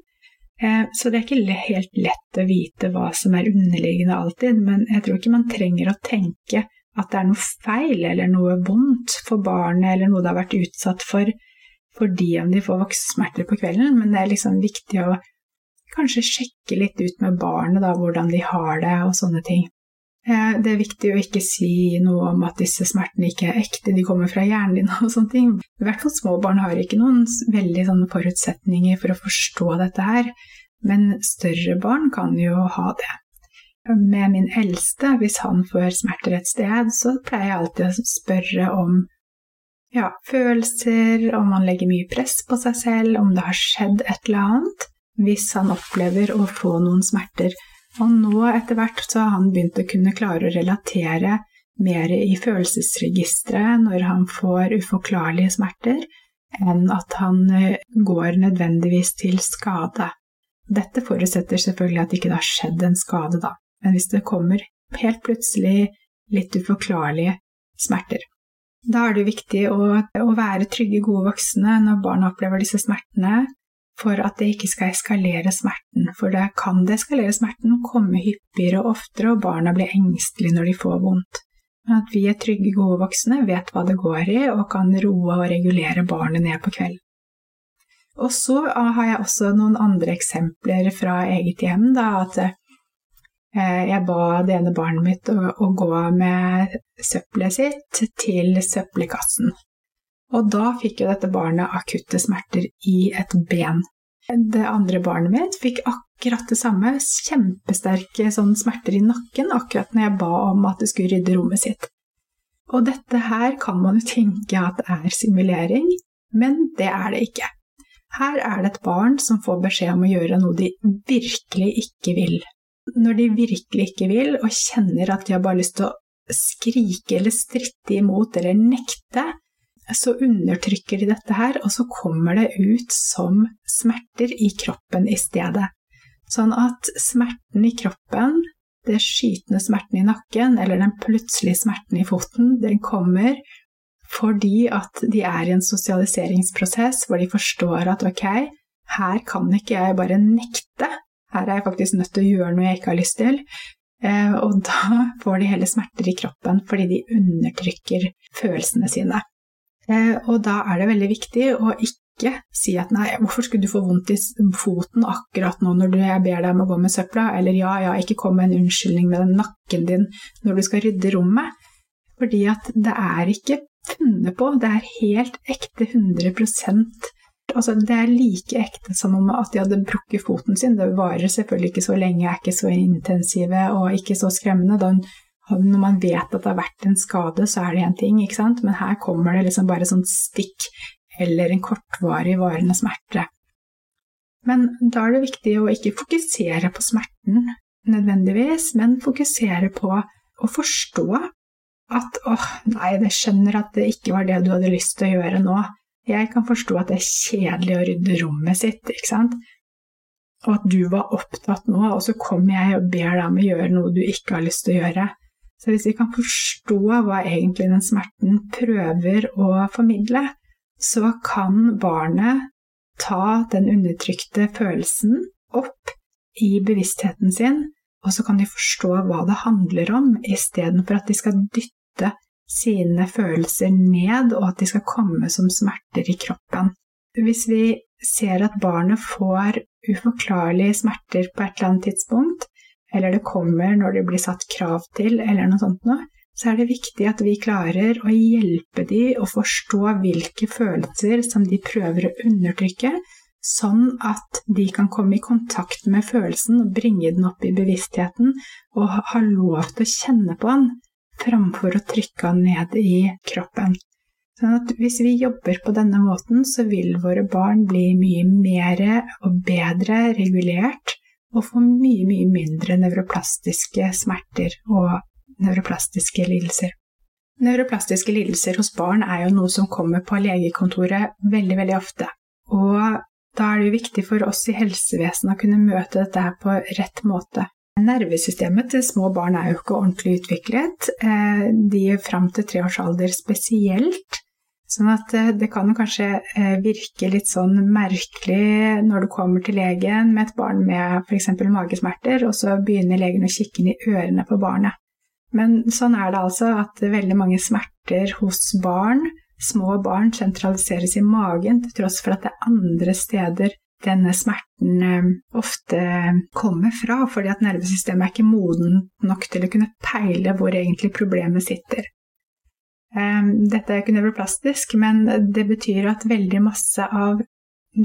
Eh, 0.62 0.84
så 0.94 1.10
det 1.10 1.22
er 1.22 1.26
ikke 1.26 1.60
helt 1.70 2.02
lett 2.08 2.42
å 2.42 2.48
vite 2.50 2.92
hva 2.94 3.10
som 3.18 3.38
er 3.38 3.50
underliggende 3.50 4.18
alltid, 4.18 4.60
men 4.70 4.86
jeg 4.92 5.06
tror 5.06 5.18
ikke 5.20 5.34
man 5.38 5.50
trenger 5.50 5.92
å 5.92 6.00
tenke 6.06 6.66
at 7.00 7.12
det 7.12 7.20
er 7.20 7.28
noe 7.30 7.48
feil 7.64 8.06
eller 8.12 8.30
noe 8.30 8.58
vondt 8.68 9.16
for 9.26 9.42
barnet 9.46 9.94
eller 9.94 10.12
noe 10.12 10.22
det 10.24 10.34
har 10.34 10.42
vært 10.42 10.58
utsatt 10.60 11.06
for 11.06 11.32
fordi 12.00 12.30
om 12.40 12.52
de 12.52 12.62
får 12.64 12.80
voksesmerter 12.80 13.48
på 13.50 13.58
kvelden, 13.60 13.98
men 13.98 14.14
det 14.14 14.22
er 14.22 14.32
liksom 14.32 14.60
viktig 14.64 15.02
å 15.04 15.18
kanskje 15.96 16.24
sjekke 16.24 16.78
litt 16.80 17.02
ut 17.02 17.24
med 17.24 17.40
barnet 17.42 17.84
da, 17.84 17.96
hvordan 17.98 18.30
de 18.32 18.40
har 18.46 18.80
det 18.84 18.96
og 19.08 19.16
sånne 19.18 19.42
ting. 19.46 19.66
Eh, 20.28 20.56
det 20.60 20.74
er 20.74 20.82
viktig 20.82 21.14
å 21.14 21.20
ikke 21.22 21.42
si 21.44 22.00
noe 22.04 22.34
om 22.34 22.44
at 22.48 22.60
disse 22.60 22.86
smertene 22.88 23.30
ikke 23.30 23.50
er 23.50 23.62
ekte, 23.62 23.94
de 23.96 24.04
kommer 24.08 24.32
fra 24.32 24.44
hjernen 24.44 24.82
din 24.82 24.92
og 25.06 25.12
sånne 25.14 25.34
ting. 25.34 25.54
I 25.80 25.88
hvert 25.88 26.04
fall 26.04 26.16
små 26.16 26.36
barn 26.44 26.60
har 26.64 26.76
ikke 26.80 27.00
noen 27.00 27.24
veldig 27.54 27.88
forutsetninger 28.12 29.00
for 29.00 29.14
å 29.14 29.20
forstå 29.22 29.70
dette 29.84 30.10
her, 30.10 30.34
men 30.84 31.14
større 31.26 31.78
barn 31.80 32.10
kan 32.16 32.36
jo 32.40 32.68
ha 32.76 32.94
det. 33.00 33.16
Med 33.90 34.36
min 34.36 34.50
eldste, 34.60 35.16
hvis 35.18 35.40
han 35.42 35.64
får 35.66 35.96
smerter 36.02 36.36
et 36.38 36.50
sted, 36.50 36.92
så 36.94 37.16
pleier 37.26 37.48
jeg 37.48 37.58
alltid 37.58 37.88
å 37.88 38.10
spørre 38.12 38.68
om 38.76 39.00
ja, 39.96 40.12
følelser, 40.30 41.32
om 41.34 41.50
han 41.56 41.66
legger 41.66 41.90
mye 41.90 42.06
press 42.12 42.44
på 42.46 42.60
seg 42.62 42.76
selv, 42.78 43.18
om 43.18 43.32
det 43.34 43.48
har 43.48 43.58
skjedd 43.58 44.04
et 44.04 44.30
eller 44.30 44.44
annet, 44.44 44.86
hvis 45.26 45.48
han 45.58 45.74
opplever 45.74 46.36
å 46.36 46.46
få 46.46 46.76
noen 46.84 47.02
smerter 47.08 47.56
og 48.00 48.12
nå 48.16 48.46
etter 48.52 48.78
hvert 48.80 49.04
så 49.06 49.26
har 49.26 49.36
han 49.38 49.50
begynt 49.54 49.80
å 49.82 49.88
kunne 49.90 50.16
klare 50.16 50.50
å 50.50 50.54
relatere 50.54 51.40
mer 51.84 52.12
i 52.12 52.36
følelsesregisteret 52.40 53.84
når 53.86 54.06
han 54.08 54.26
får 54.30 54.76
uforklarlige 54.80 55.56
smerter, 55.56 56.02
enn 56.60 56.90
at 56.92 57.16
han 57.22 57.44
eh, 57.56 57.78
går 57.94 58.40
nødvendigvis 58.42 59.14
til 59.20 59.40
skade. 59.44 60.10
Dette 60.70 61.04
forutsetter 61.06 61.62
selvfølgelig 61.62 62.02
at 62.02 62.12
det 62.12 62.20
ikke 62.20 62.34
har 62.34 62.46
skjedd 62.46 62.84
en 62.86 62.98
skade, 63.00 63.40
da, 63.42 63.54
men 63.84 63.96
hvis 63.96 64.10
det 64.12 64.26
kommer 64.28 64.64
helt 65.00 65.22
plutselig 65.26 65.90
litt 66.34 66.56
uforklarlige 66.58 67.38
smerter. 67.80 68.22
Da 68.90 69.10
er 69.10 69.18
det 69.18 69.28
viktig 69.28 69.66
å, 69.72 69.80
å 70.00 70.36
være 70.38 70.68
trygge, 70.72 71.02
gode 71.04 71.30
voksne 71.32 71.80
når 71.84 72.04
barna 72.04 72.30
opplever 72.32 72.62
disse 72.62 72.80
smertene, 72.82 73.48
for 74.00 74.22
at 74.24 74.40
det 74.40 74.54
ikke 74.54 74.70
skal 74.72 74.94
eskalere 74.94 75.52
smerten. 75.54 76.10
For 76.18 76.34
da 76.34 76.48
kan 76.58 76.86
det 76.88 77.00
eskalere 77.00 77.36
smerten, 77.36 77.82
komme 77.86 78.22
hyppigere 78.24 78.84
og 78.84 78.96
oftere, 78.96 79.34
og 79.34 79.44
barna 79.44 79.76
blir 79.76 79.92
engstelige 79.96 80.56
når 80.56 80.72
de 80.72 80.80
får 80.86 81.04
vondt. 81.04 81.44
Men 81.88 82.02
at 82.04 82.14
vi 82.14 82.24
er 82.30 82.38
trygge, 82.40 82.72
gode 82.76 83.00
voksne, 83.02 83.44
vet 83.50 83.72
hva 83.74 83.86
det 83.88 83.98
går 84.00 84.32
i, 84.32 84.42
og 84.54 84.68
kan 84.72 84.92
roe 85.04 85.38
og 85.40 85.48
regulere 85.52 86.06
barnet 86.08 86.46
ned 86.46 86.62
på 86.64 86.74
kvelden. 86.76 87.04
Og 88.20 88.32
så 88.36 88.66
har 88.68 89.06
jeg 89.08 89.20
også 89.24 89.54
noen 89.56 89.78
andre 89.80 90.12
eksempler 90.18 90.90
fra 90.92 91.22
eget 91.32 91.64
hjem. 91.64 91.86
Da, 91.96 92.08
at 92.26 92.40
eh, 92.44 93.84
jeg 93.94 94.04
ba 94.08 94.42
det 94.44 94.58
ene 94.58 94.76
barnet 94.76 95.06
mitt 95.06 95.32
å, 95.32 95.54
å 95.56 95.72
gå 95.80 96.02
med 96.18 96.76
søppelet 97.00 97.56
sitt 97.56 98.04
til 98.20 98.60
søppelkassen. 98.66 99.54
Og 100.36 100.50
da 100.54 100.74
fikk 100.82 101.02
jo 101.02 101.10
dette 101.10 101.30
barnet 101.34 101.74
akutte 101.74 102.20
smerter 102.22 102.68
i 102.88 102.98
et 103.18 103.34
ben. 103.50 103.82
Det 104.30 104.66
andre 104.70 105.00
barnet 105.02 105.34
mitt 105.34 105.56
fikk 105.58 105.80
akkurat 105.90 106.46
det 106.52 106.58
samme, 106.60 106.98
kjempesterke 107.02 108.30
sånn 108.34 108.54
smerter 108.60 109.00
i 109.00 109.02
nakken 109.02 109.50
akkurat 109.56 109.96
når 109.96 110.06
jeg 110.06 110.20
ba 110.22 110.34
om 110.52 110.68
at 110.70 110.84
det 110.84 110.92
skulle 110.92 111.16
rydde 111.16 111.38
rommet 111.38 111.64
sitt. 111.64 111.90
Og 112.70 112.86
dette 112.86 113.24
her 113.26 113.56
kan 113.62 113.80
man 113.82 113.98
jo 113.98 114.06
tenke 114.06 114.62
at 114.62 114.84
er 114.86 115.10
simulering, 115.14 115.88
men 116.38 116.68
det 116.78 116.92
er 116.92 117.16
det 117.16 117.24
ikke. 117.32 117.50
Her 118.20 118.38
er 118.42 118.62
det 118.62 118.74
et 118.74 118.84
barn 118.86 119.18
som 119.22 119.42
får 119.42 119.64
beskjed 119.66 119.96
om 119.96 120.06
å 120.06 120.12
gjøre 120.12 120.40
noe 120.42 120.58
de 120.58 120.70
virkelig 121.10 121.74
ikke 121.86 122.16
vil. 122.18 122.40
når 122.98 123.14
de 123.14 123.26
virkelig 123.38 123.84
ikke 123.92 124.06
vil, 124.10 124.32
og 124.40 124.50
kjenner 124.50 125.12
at 125.14 125.28
de 125.28 125.36
har 125.36 125.42
bare 125.46 125.60
lyst 125.60 125.76
til 125.78 125.86
å 125.86 126.34
skrike 126.34 127.20
eller 127.20 127.34
stritte 127.34 127.94
imot 127.94 128.40
eller 128.40 128.58
nekte, 128.58 129.26
så 129.96 130.14
undertrykker 130.14 131.02
de 131.02 131.10
dette 131.12 131.36
her, 131.36 131.60
og 131.64 131.72
så 131.74 131.86
kommer 131.90 132.38
det 132.40 132.52
ut 132.60 132.94
som 132.94 133.46
smerter 133.68 134.34
i 134.34 134.52
kroppen 134.58 135.08
i 135.10 135.18
stedet. 135.20 135.70
Sånn 136.30 136.54
at 136.54 136.92
smerten 137.00 137.66
i 137.66 137.74
kroppen, 137.78 138.38
det 138.88 139.00
skytende 139.04 139.62
smerten 139.62 140.00
i 140.02 140.06
nakken 140.06 140.60
eller 140.62 140.80
den 140.80 140.94
plutselige 141.02 141.64
smerten 141.64 142.00
i 142.00 142.06
foten, 142.08 142.56
den 142.62 142.80
kommer 142.84 143.40
fordi 144.10 144.70
at 144.74 145.04
de 145.14 145.22
er 145.28 145.50
i 145.50 145.54
en 145.54 145.62
sosialiseringsprosess 145.62 147.04
hvor 147.06 147.22
de 147.22 147.30
forstår 147.30 147.92
at 147.92 148.06
ok, 148.08 148.24
her 148.98 149.20
kan 149.28 149.52
ikke 149.54 149.76
jeg 149.76 149.98
bare 150.00 150.18
nekte, 150.22 150.90
her 151.34 151.46
er 151.46 151.60
jeg 151.60 151.68
faktisk 151.68 151.98
nødt 152.00 152.14
til 152.16 152.26
å 152.26 152.32
gjøre 152.32 152.56
noe 152.56 152.66
jeg 152.66 152.80
ikke 152.80 152.92
har 152.92 152.98
lyst 152.98 153.20
til. 153.20 153.38
Eh, 154.00 154.34
og 154.40 154.62
da 154.66 155.10
får 155.22 155.42
de 155.42 155.50
heller 155.52 155.70
smerter 155.70 156.08
i 156.10 156.16
kroppen 156.18 156.64
fordi 156.70 156.88
de 156.90 157.04
undertrykker 157.20 158.08
følelsene 158.40 158.90
sine. 158.90 159.22
Eh, 159.90 160.16
og 160.30 160.44
da 160.46 160.62
er 160.70 160.82
det 160.82 160.90
veldig 160.92 161.10
viktig 161.10 161.48
å 161.58 161.74
ikke 161.76 162.36
si 162.54 162.76
at 162.78 162.92
nei, 162.94 163.08
hvorfor 163.22 163.48
skulle 163.48 163.64
du 163.64 163.72
få 163.72 163.82
vondt 163.86 164.12
i 164.14 164.18
foten 164.60 165.06
akkurat 165.08 165.64
nå 165.64 165.74
når 165.78 165.96
jeg 166.02 166.26
ber 166.26 166.44
deg 166.44 166.52
om 166.52 166.66
å 166.66 166.70
gå 166.70 166.80
med 166.84 166.94
søpla, 166.94 167.30
eller 167.40 167.56
ja, 167.58 167.74
ja, 167.88 167.96
ikke 167.98 168.18
kom 168.20 168.38
med 168.38 168.50
en 168.50 168.66
unnskyldning 168.66 169.08
med 169.10 169.24
den 169.24 169.40
nakken 169.40 169.88
din 169.88 170.06
når 170.46 170.60
du 170.60 170.66
skal 170.68 170.84
rydde 170.86 171.14
rommet. 171.16 171.70
Fordi 172.20 172.44
at 172.52 172.68
det 172.76 172.94
er 172.94 173.32
ikke 173.32 173.62
funnet 173.88 174.36
på, 174.38 174.52
det 174.60 174.74
er 174.76 174.92
helt 175.00 175.40
ekte 175.48 175.88
100% 175.88 177.16
altså 177.56 177.74
Det 177.76 177.96
er 177.96 178.12
like 178.12 178.60
ekte 178.62 178.94
som 178.98 179.16
om 179.18 179.30
at 179.34 179.54
de 179.54 179.62
hadde 179.62 179.82
brukket 179.88 180.22
foten 180.26 180.58
sin. 180.58 180.78
Det 180.78 180.92
varer 180.98 181.28
selvfølgelig 181.28 181.72
ikke 181.72 181.86
så 181.86 181.96
lenge, 181.98 182.28
er 182.28 182.38
ikke 182.38 182.56
så 182.56 182.70
intensive 182.74 183.64
og 183.74 183.96
ikke 183.96 184.16
så 184.16 184.30
skremmende. 184.34 184.78
Da, 184.82 184.94
når 185.58 185.82
man 185.82 185.98
vet 186.02 186.30
at 186.30 186.38
det 186.38 186.46
har 186.52 186.60
vært 186.60 186.86
en 186.86 186.98
skade, 187.00 187.48
så 187.50 187.66
er 187.66 187.76
det 187.76 187.86
én 187.88 187.98
ting, 187.98 188.22
ikke 188.22 188.38
sant? 188.38 188.64
men 188.66 188.78
her 188.78 189.00
kommer 189.02 189.38
det 189.38 189.48
liksom 189.48 189.70
bare 189.70 189.88
sånn 189.90 190.06
stikk 190.06 190.70
eller 191.20 191.52
en 191.52 191.64
kortvarig 191.64 192.38
varende 192.40 192.76
smerte. 192.78 193.26
Men 194.48 194.70
da 194.80 195.04
er 195.06 195.18
det 195.18 195.26
viktig 195.26 195.56
å 195.60 195.68
ikke 195.72 195.98
fokusere 196.00 196.72
på 196.72 196.86
smerten 196.86 197.50
nødvendigvis, 197.90 198.72
men 198.80 199.00
fokusere 199.04 199.72
på 199.76 199.92
å 199.92 200.50
forstå 200.50 201.08
at 201.90 202.20
åh, 202.30 202.48
nei, 202.70 202.94
jeg 203.02 203.16
skjønner 203.16 203.60
at 203.60 203.72
det 203.76 203.90
ikke 203.96 204.14
var 204.16 204.28
det 204.28 204.44
du 204.46 204.52
hadde 204.54 204.72
lyst 204.72 205.00
til 205.00 205.10
å 205.10 205.20
gjøre 205.20 205.42
nå. 205.44 205.60
Jeg 206.10 206.30
kan 206.34 206.46
forstå 206.46 206.78
at 206.80 206.92
det 206.92 207.00
er 207.00 207.08
kjedelig 207.08 207.76
å 207.76 207.86
rydde 207.88 208.20
rommet 208.22 208.60
sitt, 208.62 208.84
ikke 208.94 209.10
sant? 209.10 209.36
Og 210.48 210.54
at 210.56 210.68
du 210.72 210.84
var 210.92 211.12
opptatt 211.16 211.68
nå, 211.68 211.82
og 211.90 212.02
så 212.06 212.16
kommer 212.18 212.56
jeg 212.56 212.78
og 212.78 212.92
ber 212.94 213.18
deg 213.18 213.26
om 213.26 213.40
å 213.42 213.48
gjøre 213.50 213.72
noe 213.74 213.92
du 213.96 214.00
ikke 214.06 214.38
har 214.38 214.46
lyst 214.46 214.66
til 214.68 214.78
å 214.78 214.84
gjøre. 214.84 215.08
Så 215.60 215.74
hvis 215.74 215.90
vi 215.90 215.96
kan 215.98 216.12
forstå 216.16 216.80
hva 217.04 217.20
egentlig 217.26 217.68
den 217.68 217.84
smerten 217.84 218.38
prøver 218.56 219.28
å 219.36 219.68
formidle, 219.74 220.30
så 220.80 221.12
kan 221.26 221.76
barnet 221.82 222.48
ta 223.00 223.44
den 223.52 223.68
undertrykte 223.72 224.48
følelsen 224.56 225.18
opp 225.56 225.92
i 226.40 226.60
bevisstheten 226.64 227.34
sin, 227.36 227.60
og 228.06 228.16
så 228.16 228.24
kan 228.24 228.40
de 228.40 228.48
forstå 228.48 228.94
hva 229.10 229.26
det 229.28 229.42
handler 229.44 229.92
om, 229.98 230.14
istedenfor 230.24 231.02
at 231.02 231.12
de 231.12 231.18
skal 231.18 231.42
dytte 231.52 232.14
sine 232.50 233.06
følelser 233.12 233.74
ned, 233.76 234.34
og 234.38 234.54
at 234.54 234.62
de 234.62 234.70
skal 234.72 234.86
komme 234.88 235.30
som 235.32 235.50
smerter 235.52 236.08
i 236.08 236.16
kroppen. 236.20 236.72
Hvis 237.20 237.46
vi 237.50 237.64
ser 238.06 238.46
at 238.46 238.60
barnet 238.62 239.02
får 239.02 239.60
uforklarlige 239.90 240.80
smerter 240.84 241.28
på 241.36 241.44
et 241.44 241.58
eller 241.58 241.70
annet 241.70 241.90
tidspunkt, 241.90 242.48
eller 242.94 243.14
det 243.14 243.26
kommer 243.26 243.76
når 243.78 243.98
det 243.98 244.06
blir 244.08 244.22
satt 244.22 244.46
krav 244.50 244.88
til, 244.98 245.20
eller 245.20 245.50
noe 245.50 245.62
sånt 245.62 245.86
noe, 245.88 246.08
så 246.40 246.52
er 246.52 246.60
det 246.60 246.70
viktig 246.70 247.08
at 247.10 247.22
vi 247.26 247.36
klarer 247.42 248.00
å 248.00 248.12
hjelpe 248.14 248.86
de 248.88 249.02
å 249.20 249.28
forstå 249.28 249.82
hvilke 250.00 250.48
følelser 250.48 251.24
som 251.28 251.44
de 251.48 251.60
prøver 251.64 252.08
å 252.08 252.14
undertrykke, 252.30 252.94
sånn 253.44 253.98
at 254.04 254.42
de 254.48 254.68
kan 254.76 254.88
komme 254.92 255.18
i 255.18 255.24
kontakt 255.24 255.88
med 255.92 256.06
følelsen 256.08 256.62
og 256.64 256.72
bringe 256.76 257.12
den 257.16 257.28
opp 257.28 257.44
i 257.48 257.54
bevisstheten 257.56 258.34
og 258.76 258.96
ha 259.12 259.22
lov 259.26 259.74
til 259.76 259.86
å 259.86 259.92
kjenne 259.92 260.38
på 260.40 260.50
den, 260.52 260.66
framfor 261.20 261.76
å 261.76 261.86
trykke 261.92 262.32
den 262.32 262.44
ned 262.48 262.76
i 262.80 263.02
kroppen. 263.28 263.76
Sånn 264.40 264.56
at 264.56 264.72
hvis 264.80 265.02
vi 265.04 265.18
jobber 265.20 265.60
på 265.66 265.74
denne 265.76 266.00
måten, 266.00 266.46
så 266.48 266.64
vil 266.68 266.96
våre 267.04 267.26
barn 267.28 267.66
bli 267.68 267.90
mye 268.00 268.24
mer 268.30 268.84
og 269.28 269.42
bedre 269.44 270.14
regulert 270.16 270.96
og 271.36 271.46
få 271.46 271.62
mye, 271.62 272.06
mye 272.10 272.28
mindre 272.30 272.78
nevroplastiske 272.82 273.92
smerter 273.96 274.56
og 274.70 275.00
nevroplastiske 275.44 276.26
lidelser. 276.28 276.74
Nevroplastiske 277.40 278.12
lidelser 278.12 278.58
hos 278.60 278.74
barn 278.76 279.06
er 279.06 279.26
jo 279.26 279.36
noe 279.38 279.52
som 279.52 279.70
kommer 279.72 280.04
på 280.04 280.20
legekontoret 280.20 281.16
veldig, 281.32 281.60
veldig 281.62 281.78
ofte. 281.78 282.10
Og 282.52 283.00
da 283.38 283.52
er 283.54 283.62
det 283.62 283.70
jo 283.70 283.78
viktig 283.78 284.04
for 284.08 284.26
oss 284.28 284.44
i 284.52 284.58
helsevesenet 284.58 285.36
å 285.36 285.40
kunne 285.40 285.62
møte 285.62 286.02
dette 286.02 286.26
her 286.26 286.36
på 286.42 286.58
rett 286.80 287.04
måte. 287.08 287.48
Nervesystemet 287.80 288.74
til 288.74 288.84
små 288.84 289.12
barn 289.16 289.38
er 289.40 289.54
jo 289.54 289.60
ikke 289.62 289.78
ordentlig 289.78 290.18
utviklet. 290.20 290.90
Eh, 291.00 291.46
de 291.72 291.84
fram 292.04 292.28
til 292.36 292.48
tre 292.50 292.66
års 292.66 292.80
alder 292.84 293.14
spesielt. 293.16 294.20
Sånn 294.70 294.90
at 294.94 295.14
eh, 295.18 295.32
det 295.34 295.50
kan 295.50 295.72
kanskje 295.78 296.10
eh, 296.38 296.58
virke 296.62 297.10
litt 297.10 297.30
sånn 297.30 297.56
merkelig 297.74 298.84
når 298.86 299.06
du 299.06 299.14
kommer 299.14 299.42
til 299.46 299.58
legen 299.58 300.12
med 300.14 300.28
et 300.28 300.36
barn 300.38 300.62
med 300.66 301.08
f.eks. 301.08 301.32
magesmerter, 301.50 302.28
og 302.28 302.36
så 302.38 302.60
begynner 302.66 303.02
legen 303.02 303.26
å 303.26 303.32
kikke 303.34 303.64
inn 303.64 303.72
i 303.74 303.80
ørene 303.90 304.28
på 304.30 304.38
barnet. 304.42 304.78
Men 305.34 305.64
sånn 305.74 305.98
er 305.98 306.14
det 306.14 306.22
altså 306.22 306.54
at 306.62 306.82
veldig 306.82 307.18
mange 307.18 307.42
smerter 307.42 308.14
hos 308.20 308.44
barn, 308.62 309.02
små 309.42 309.80
barn, 309.82 310.14
sentraliseres 310.14 310.96
i 311.00 311.06
magen, 311.06 311.64
til 311.66 311.76
tross 311.82 312.00
for 312.06 312.14
at 312.14 312.26
det 312.26 312.34
er 312.34 312.50
andre 312.50 312.96
steder 312.98 313.58
denne 313.86 314.14
smerten 314.14 314.82
eh, 314.86 315.14
ofte 315.40 315.82
kommer 316.36 316.74
fra, 316.76 317.06
fordi 317.10 317.34
at 317.34 317.42
nervesystemet 317.42 318.06
er 318.06 318.14
ikke 318.14 318.28
moden 318.28 318.84
nok 319.02 319.30
til 319.34 319.46
å 319.46 319.52
kunne 319.54 319.74
peile 319.82 320.38
hvor 320.38 320.54
egentlig 320.54 320.94
problemet 320.94 321.46
sitter. 321.46 321.90
Eh, 322.96 323.26
dette 323.52 323.74
er 323.74 323.84
ikke 323.84 323.96
nevroplastisk, 323.98 324.76
men 324.82 325.04
det 325.34 325.46
betyr 325.50 325.92
at 325.92 326.08
veldig 326.10 326.42
masse 326.42 326.86
av 326.86 327.22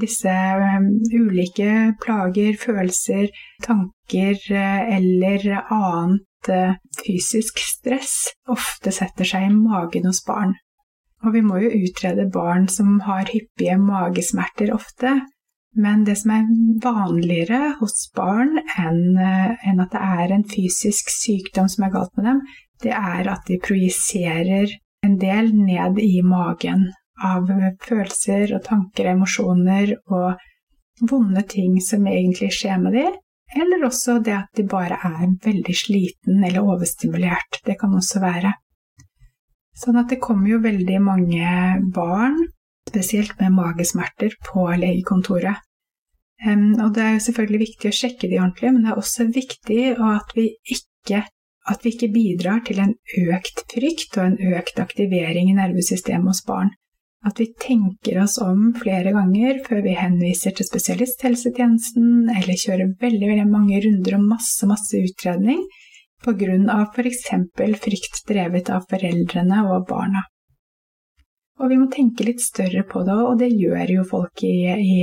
disse 0.01 0.33
eh, 0.33 0.87
ulike 1.13 1.95
plager, 2.01 2.57
følelser, 2.61 3.29
tanker 3.65 4.41
eller 4.51 5.51
annet 5.65 6.23
fysisk 7.01 7.61
stress 7.63 8.35
ofte 8.53 8.93
setter 8.93 9.29
seg 9.29 9.47
i 9.49 9.55
magen 9.55 10.05
hos 10.09 10.21
barn. 10.27 10.53
Og 11.25 11.33
vi 11.33 11.41
må 11.45 11.61
jo 11.63 11.71
utrede 11.87 12.27
barn 12.33 12.67
som 12.69 12.99
har 13.07 13.31
hyppige 13.33 13.79
magesmerter 13.81 14.75
ofte, 14.77 15.23
men 15.75 16.05
det 16.07 16.19
som 16.21 16.35
er 16.37 16.51
vanligere 16.85 17.75
hos 17.81 18.11
barn 18.15 18.61
enn, 18.77 19.17
enn 19.19 19.83
at 19.83 19.95
det 19.95 20.03
er 20.05 20.35
en 20.35 20.45
fysisk 20.47 21.11
sykdom 21.11 21.71
som 21.71 21.87
er 21.87 21.95
galt 21.97 22.13
med 22.19 22.29
dem, 22.29 22.43
det 22.85 22.93
er 22.95 23.31
at 23.33 23.49
de 23.49 23.59
projiserer 23.63 24.75
en 25.05 25.19
del 25.21 25.53
ned 25.57 26.01
i 26.03 26.23
magen 26.25 26.89
av 27.25 27.51
følelser 27.85 28.57
og 28.57 28.65
tanker 28.67 29.07
og 29.07 29.19
emosjoner 29.19 29.95
og 30.11 31.07
vonde 31.11 31.45
ting 31.51 31.77
som 31.83 32.07
egentlig 32.11 32.51
skjer 32.55 32.81
med 32.83 32.97
dem, 32.99 33.21
eller 33.55 33.87
også 33.87 34.19
det 34.25 34.35
at 34.35 34.59
de 34.59 34.65
bare 34.67 34.99
er 35.05 35.37
veldig 35.45 35.77
sliten 35.77 36.43
eller 36.43 36.65
overstimulert. 36.65 37.61
Det 37.67 37.79
kan 37.81 37.95
også 37.95 38.23
være. 38.23 38.55
Sånn 39.79 39.99
at 39.99 40.11
det 40.11 40.23
kommer 40.23 40.53
jo 40.55 40.63
veldig 40.63 41.01
mange 41.03 41.55
barn 41.95 42.39
spesielt 42.89 43.39
med 43.41 43.55
magesmerter, 43.57 44.35
på 44.45 44.69
legekontoret. 44.79 45.57
og 46.47 46.91
det 46.95 47.03
er 47.03 47.13
jo 47.15 47.25
selvfølgelig 47.27 47.61
viktig 47.61 47.91
å 47.91 47.97
sjekke 47.99 48.29
de 48.29 48.39
ordentlig, 48.39 48.73
men 48.73 48.85
det 48.85 48.93
er 48.93 49.01
også 49.01 49.27
viktig 49.33 49.81
at 49.97 50.35
vi 50.37 50.51
ikke, 50.77 51.25
at 51.71 51.85
vi 51.85 51.95
ikke 51.95 52.13
bidrar 52.13 52.65
til 52.67 52.81
en 52.83 52.95
økt 53.25 53.65
frykt 53.73 54.19
og 54.19 54.25
en 54.27 54.57
økt 54.59 54.81
aktivering 54.83 55.51
i 55.51 55.57
nervesystemet 55.57 56.29
hos 56.33 56.43
barn. 56.47 56.73
At 57.25 57.41
vi 57.41 57.47
tenker 57.57 58.19
oss 58.21 58.37
om 58.43 58.75
flere 58.77 59.15
ganger 59.17 59.63
før 59.65 59.81
vi 59.87 59.95
henviser 59.97 60.53
til 60.53 60.69
spesialisthelsetjenesten 60.69 62.29
eller 62.35 62.61
kjører 62.61 62.93
veldig, 63.01 63.31
veldig 63.31 63.47
mange 63.49 63.81
runder 63.87 64.19
og 64.19 64.29
masse, 64.35 64.69
masse 64.69 65.01
utredning 65.01 65.63
pga. 66.25 66.85
f.eks. 66.93 67.25
frykt 67.57 68.23
drevet 68.29 68.71
av 68.73 68.85
foreldrene 68.91 69.65
og 69.73 69.89
barna. 69.89 70.27
Og 71.63 71.71
vi 71.71 71.79
må 71.79 71.89
tenke 71.89 72.27
litt 72.27 72.43
større 72.43 72.83
på 72.89 73.05
det, 73.07 73.15
og 73.15 73.39
det 73.41 73.53
gjør 73.55 73.93
jo 73.99 74.07
folk 74.09 74.43
i, 74.45 74.57
i 74.75 75.01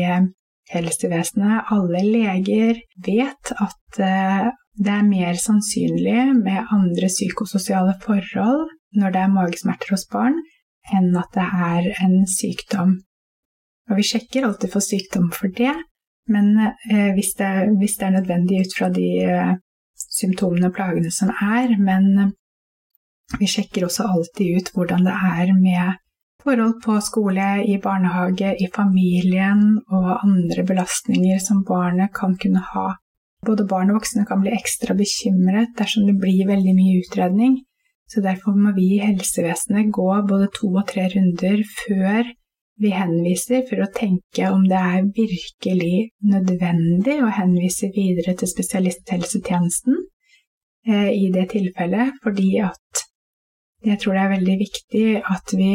helsevesenet. 0.74 1.72
Alle 1.74 2.02
leger 2.06 2.82
vet 3.06 3.54
at 3.56 4.02
uh, 4.02 4.50
det 4.80 4.92
er 4.94 5.08
mer 5.08 5.38
sannsynlig 5.40 6.32
med 6.40 6.72
andre 6.72 7.10
psykososiale 7.12 7.96
forhold 8.04 8.70
når 8.98 9.14
det 9.14 9.22
er 9.22 9.34
magesmerter 9.34 9.94
hos 9.96 10.08
barn, 10.12 10.38
enn 10.96 11.16
at 11.20 11.32
det 11.36 11.48
er 11.48 11.90
en 12.06 12.22
sykdom. 12.28 12.98
Og 13.90 13.98
vi 14.00 14.06
sjekker 14.08 14.48
alltid 14.48 14.72
for 14.74 14.84
sykdom 14.84 15.30
for 15.36 15.52
det, 15.56 15.74
men 16.32 16.54
eh, 16.60 17.12
hvis, 17.16 17.34
det, 17.40 17.52
hvis, 17.80 17.98
det, 18.00 18.08
er 18.08 18.18
nødvendig 18.20 18.62
ut 18.66 18.78
fra 18.78 18.90
de 18.94 19.08
eh, 19.26 19.56
symptomene 20.20 20.70
og 20.70 20.76
plagene 20.76 21.12
som 21.12 21.32
er, 21.34 21.76
men 21.80 22.34
vi 23.40 23.48
sjekker 23.48 23.88
også 23.88 24.08
alltid 24.12 24.58
ut 24.58 24.72
hvordan 24.76 25.06
det 25.08 25.16
er 25.16 25.54
med 25.56 26.00
forhold 26.44 26.82
på 26.84 26.98
skole, 27.02 27.64
i 27.64 27.78
barnehage, 27.84 28.56
i 28.64 28.68
familien 28.76 29.80
og 29.92 30.24
andre 30.26 30.66
belastninger 30.68 31.40
som 31.40 31.64
barnet 31.68 32.14
kan 32.16 32.36
kunne 32.42 32.64
ha. 32.74 32.88
Både 33.46 33.66
barn 33.66 33.90
og 33.90 34.02
voksne 34.02 34.28
kan 34.30 34.44
bli 34.44 34.54
ekstra 34.54 34.94
bekymret 34.98 35.74
dersom 35.80 36.06
det 36.06 36.20
blir 36.22 36.50
veldig 36.50 36.76
mye 36.78 37.00
utredning, 37.02 37.58
så 38.12 38.22
derfor 38.22 38.58
må 38.58 38.74
vi 38.76 38.98
i 38.98 39.02
helsevesenet 39.02 39.90
gå 39.96 40.08
både 40.30 40.52
to 40.54 40.70
og 40.76 40.86
tre 40.92 41.08
runder 41.14 41.64
før 41.80 42.30
vi 42.82 42.92
henviser 42.94 43.64
for 43.70 43.84
å 43.84 43.92
tenke 43.94 44.50
om 44.50 44.64
det 44.70 44.80
er 44.80 45.08
virkelig 45.16 46.12
nødvendig 46.34 47.20
å 47.22 47.30
henvise 47.36 47.92
videre 47.96 48.34
til 48.38 48.50
spesialisthelsetjenesten 48.50 49.98
eh, 50.90 51.12
i 51.14 51.30
det 51.34 51.48
tilfellet, 51.54 52.18
fordi 52.24 52.50
at 52.66 53.06
jeg 53.86 54.02
tror 54.02 54.18
det 54.18 54.24
er 54.24 54.36
veldig 54.36 54.58
viktig 54.62 55.06
at 55.22 55.56
vi 55.58 55.72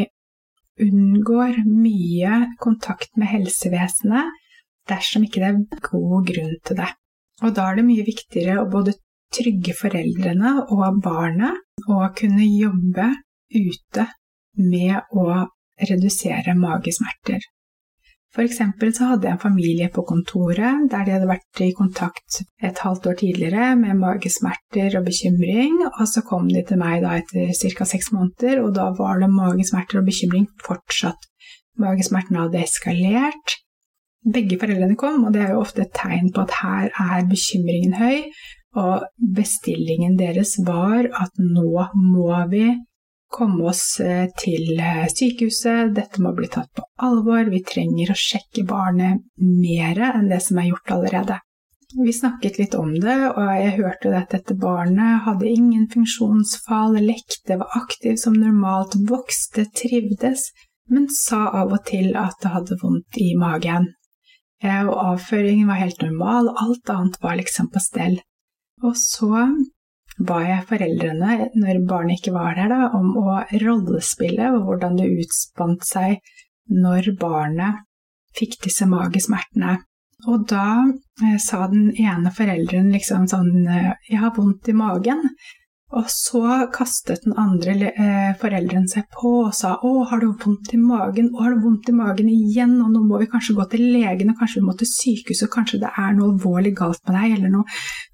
unngår 0.87 1.63
mye 1.67 2.43
kontakt 2.63 3.15
med 3.19 3.31
helsevesenet 3.31 4.35
dersom 4.87 5.25
ikke 5.27 5.41
det 5.43 5.49
er 5.51 5.83
god 5.89 6.29
grunn 6.29 6.55
til 6.67 6.79
det. 6.79 6.91
Og 7.45 7.53
da 7.57 7.67
er 7.69 7.79
det 7.79 7.87
mye 7.87 8.05
viktigere 8.07 8.61
å 8.61 8.69
både 8.71 8.95
trygge 9.35 9.75
foreldrene 9.77 10.53
og 10.73 11.01
barnet 11.03 11.85
og 11.87 12.07
kunne 12.17 12.47
jobbe 12.47 13.11
ute 13.53 14.07
med 14.57 15.13
å 15.13 15.43
redusere 15.77 16.55
magesmerter. 16.57 17.43
For 18.33 18.45
eksempel 18.45 18.91
så 18.93 19.11
hadde 19.13 19.25
jeg 19.25 19.37
en 19.37 19.41
familie 19.41 19.87
på 19.93 20.03
kontoret 20.05 20.89
der 20.91 21.05
de 21.07 21.13
hadde 21.15 21.29
vært 21.29 21.61
i 21.63 21.71
kontakt 21.77 22.41
et 22.61 22.81
halvt 22.83 23.07
år 23.11 23.15
tidligere 23.21 23.69
med 23.79 23.97
magesmerter 24.01 24.97
og 24.99 25.07
bekymring, 25.07 25.79
og 25.87 26.03
så 26.11 26.21
kom 26.27 26.49
de 26.51 26.61
til 26.67 26.81
meg 26.81 27.01
da 27.05 27.15
etter 27.17 27.53
ca. 27.55 27.87
seks 27.87 28.11
måneder, 28.13 28.61
og 28.65 28.75
da 28.77 28.91
var 28.99 29.23
det 29.23 29.31
magesmerter 29.33 30.01
og 30.01 30.09
bekymring 30.11 30.45
fortsatt. 30.65 31.29
Magesmertene 31.81 32.43
hadde 32.43 32.61
eskalert. 32.61 33.57
Begge 34.25 34.57
foreldrene 34.59 34.97
kom, 34.99 35.25
og 35.27 35.33
det 35.35 35.43
er 35.45 35.53
jo 35.53 35.63
ofte 35.63 35.85
et 35.85 35.93
tegn 35.95 36.31
på 36.35 36.43
at 36.43 36.55
her 36.61 36.89
er 36.89 37.27
bekymringen 37.29 37.95
høy, 37.99 38.23
og 38.77 39.07
bestillingen 39.37 40.17
deres 40.19 40.57
var 40.65 41.07
at 41.15 41.37
nå 41.41 41.87
må 41.95 42.33
vi 42.51 42.67
komme 43.31 43.67
oss 43.69 43.99
eh, 43.99 44.27
til 44.39 44.77
eh, 44.79 45.07
sykehuset, 45.11 45.91
dette 45.95 46.21
må 46.23 46.31
bli 46.35 46.47
tatt 46.51 46.69
på 46.75 46.85
alvor, 47.03 47.49
vi 47.51 47.63
trenger 47.65 48.13
å 48.13 48.19
sjekke 48.19 48.63
barnet 48.67 49.25
mer 49.41 49.99
enn 50.13 50.29
det 50.31 50.39
som 50.45 50.61
er 50.61 50.69
gjort 50.71 50.95
allerede. 50.95 51.39
Vi 51.95 52.13
snakket 52.13 52.57
litt 52.59 52.75
om 52.75 52.93
det, 52.99 53.17
og 53.29 53.51
jeg 53.55 53.75
hørte 53.77 54.11
at 54.15 54.33
dette 54.35 54.55
barnet 54.59 55.23
hadde 55.27 55.47
ingen 55.47 55.85
funksjonsfall, 55.91 56.97
lekte, 56.99 57.59
var 57.61 57.77
aktiv 57.79 58.17
som 58.19 58.35
normalt, 58.35 58.97
vokste, 59.07 59.69
trivdes, 59.71 60.49
men 60.91 61.07
sa 61.11 61.45
av 61.61 61.71
og 61.75 61.85
til 61.87 62.13
at 62.19 62.35
det 62.43 62.51
hadde 62.51 62.79
vondt 62.83 63.19
i 63.23 63.31
magen. 63.39 63.87
Og 64.65 64.93
avføringen 65.13 65.67
var 65.69 65.83
helt 65.83 66.01
normal, 66.01 66.49
alt 66.57 66.89
annet 66.89 67.19
var 67.21 67.35
liksom 67.37 67.67
på 67.69 67.81
stell. 67.83 68.15
Og 68.81 68.95
så 68.97 69.45
ba 70.17 70.39
jeg 70.41 70.65
foreldrene, 70.69 71.49
når 71.53 71.83
barnet 71.89 72.17
ikke 72.17 72.33
var 72.33 72.57
der, 72.57 72.71
da, 72.73 72.89
om 72.97 73.11
å 73.21 73.37
rollespille 73.61 74.49
og 74.55 74.63
hvordan 74.65 74.97
det 74.97 75.11
utspant 75.13 75.85
seg 75.85 76.17
når 76.73 77.13
barnet 77.21 77.83
fikk 78.37 78.57
disse 78.65 78.87
magesmertene. 78.89 79.77
Og 80.25 80.47
da 80.49 80.65
eh, 81.21 81.37
sa 81.41 81.67
den 81.69 81.91
ene 81.93 82.33
forelderen 82.33 82.89
liksom 82.93 83.27
sånn 83.29 83.67
eh, 83.69 83.93
'Jeg 84.09 84.21
har 84.23 84.33
vondt 84.35 84.69
i 84.69 84.73
magen'. 84.77 85.29
Og 85.97 86.09
så 86.13 86.41
kastet 86.73 87.23
den 87.25 87.33
andre 87.41 87.73
eh, 87.89 88.33
foreldren 88.37 88.85
seg 88.91 89.07
på 89.13 89.31
og 89.47 89.53
sa 89.55 89.73
'Å, 89.75 89.91
har 90.09 90.19
du 90.21 90.27
vondt 90.43 90.73
i 90.75 90.79
magen?' 90.81 91.31
'Å, 91.31 91.43
har 91.43 91.55
du 91.55 91.63
vondt 91.63 91.89
i 91.89 91.95
magen 91.95 92.29
igjen?' 92.29 92.75
'Og 92.81 92.91
nå 92.93 93.01
må 93.07 93.21
vi 93.21 93.29
kanskje 93.31 93.55
gå 93.57 93.65
til 93.71 93.85
legen, 93.95 94.29
og 94.29 94.37
kanskje 94.41 94.61
vi 94.61 94.67
må 94.67 94.75
til 94.77 94.91
sykehuset, 94.91 95.49
kanskje 95.53 95.79
det 95.83 95.91
er 96.03 96.11
noe 96.17 96.33
alvorlig 96.33 96.75
galt 96.77 97.01
med 97.07 97.17
deg?' 97.17 97.37
Eller 97.37 97.53
noe, 97.55 97.65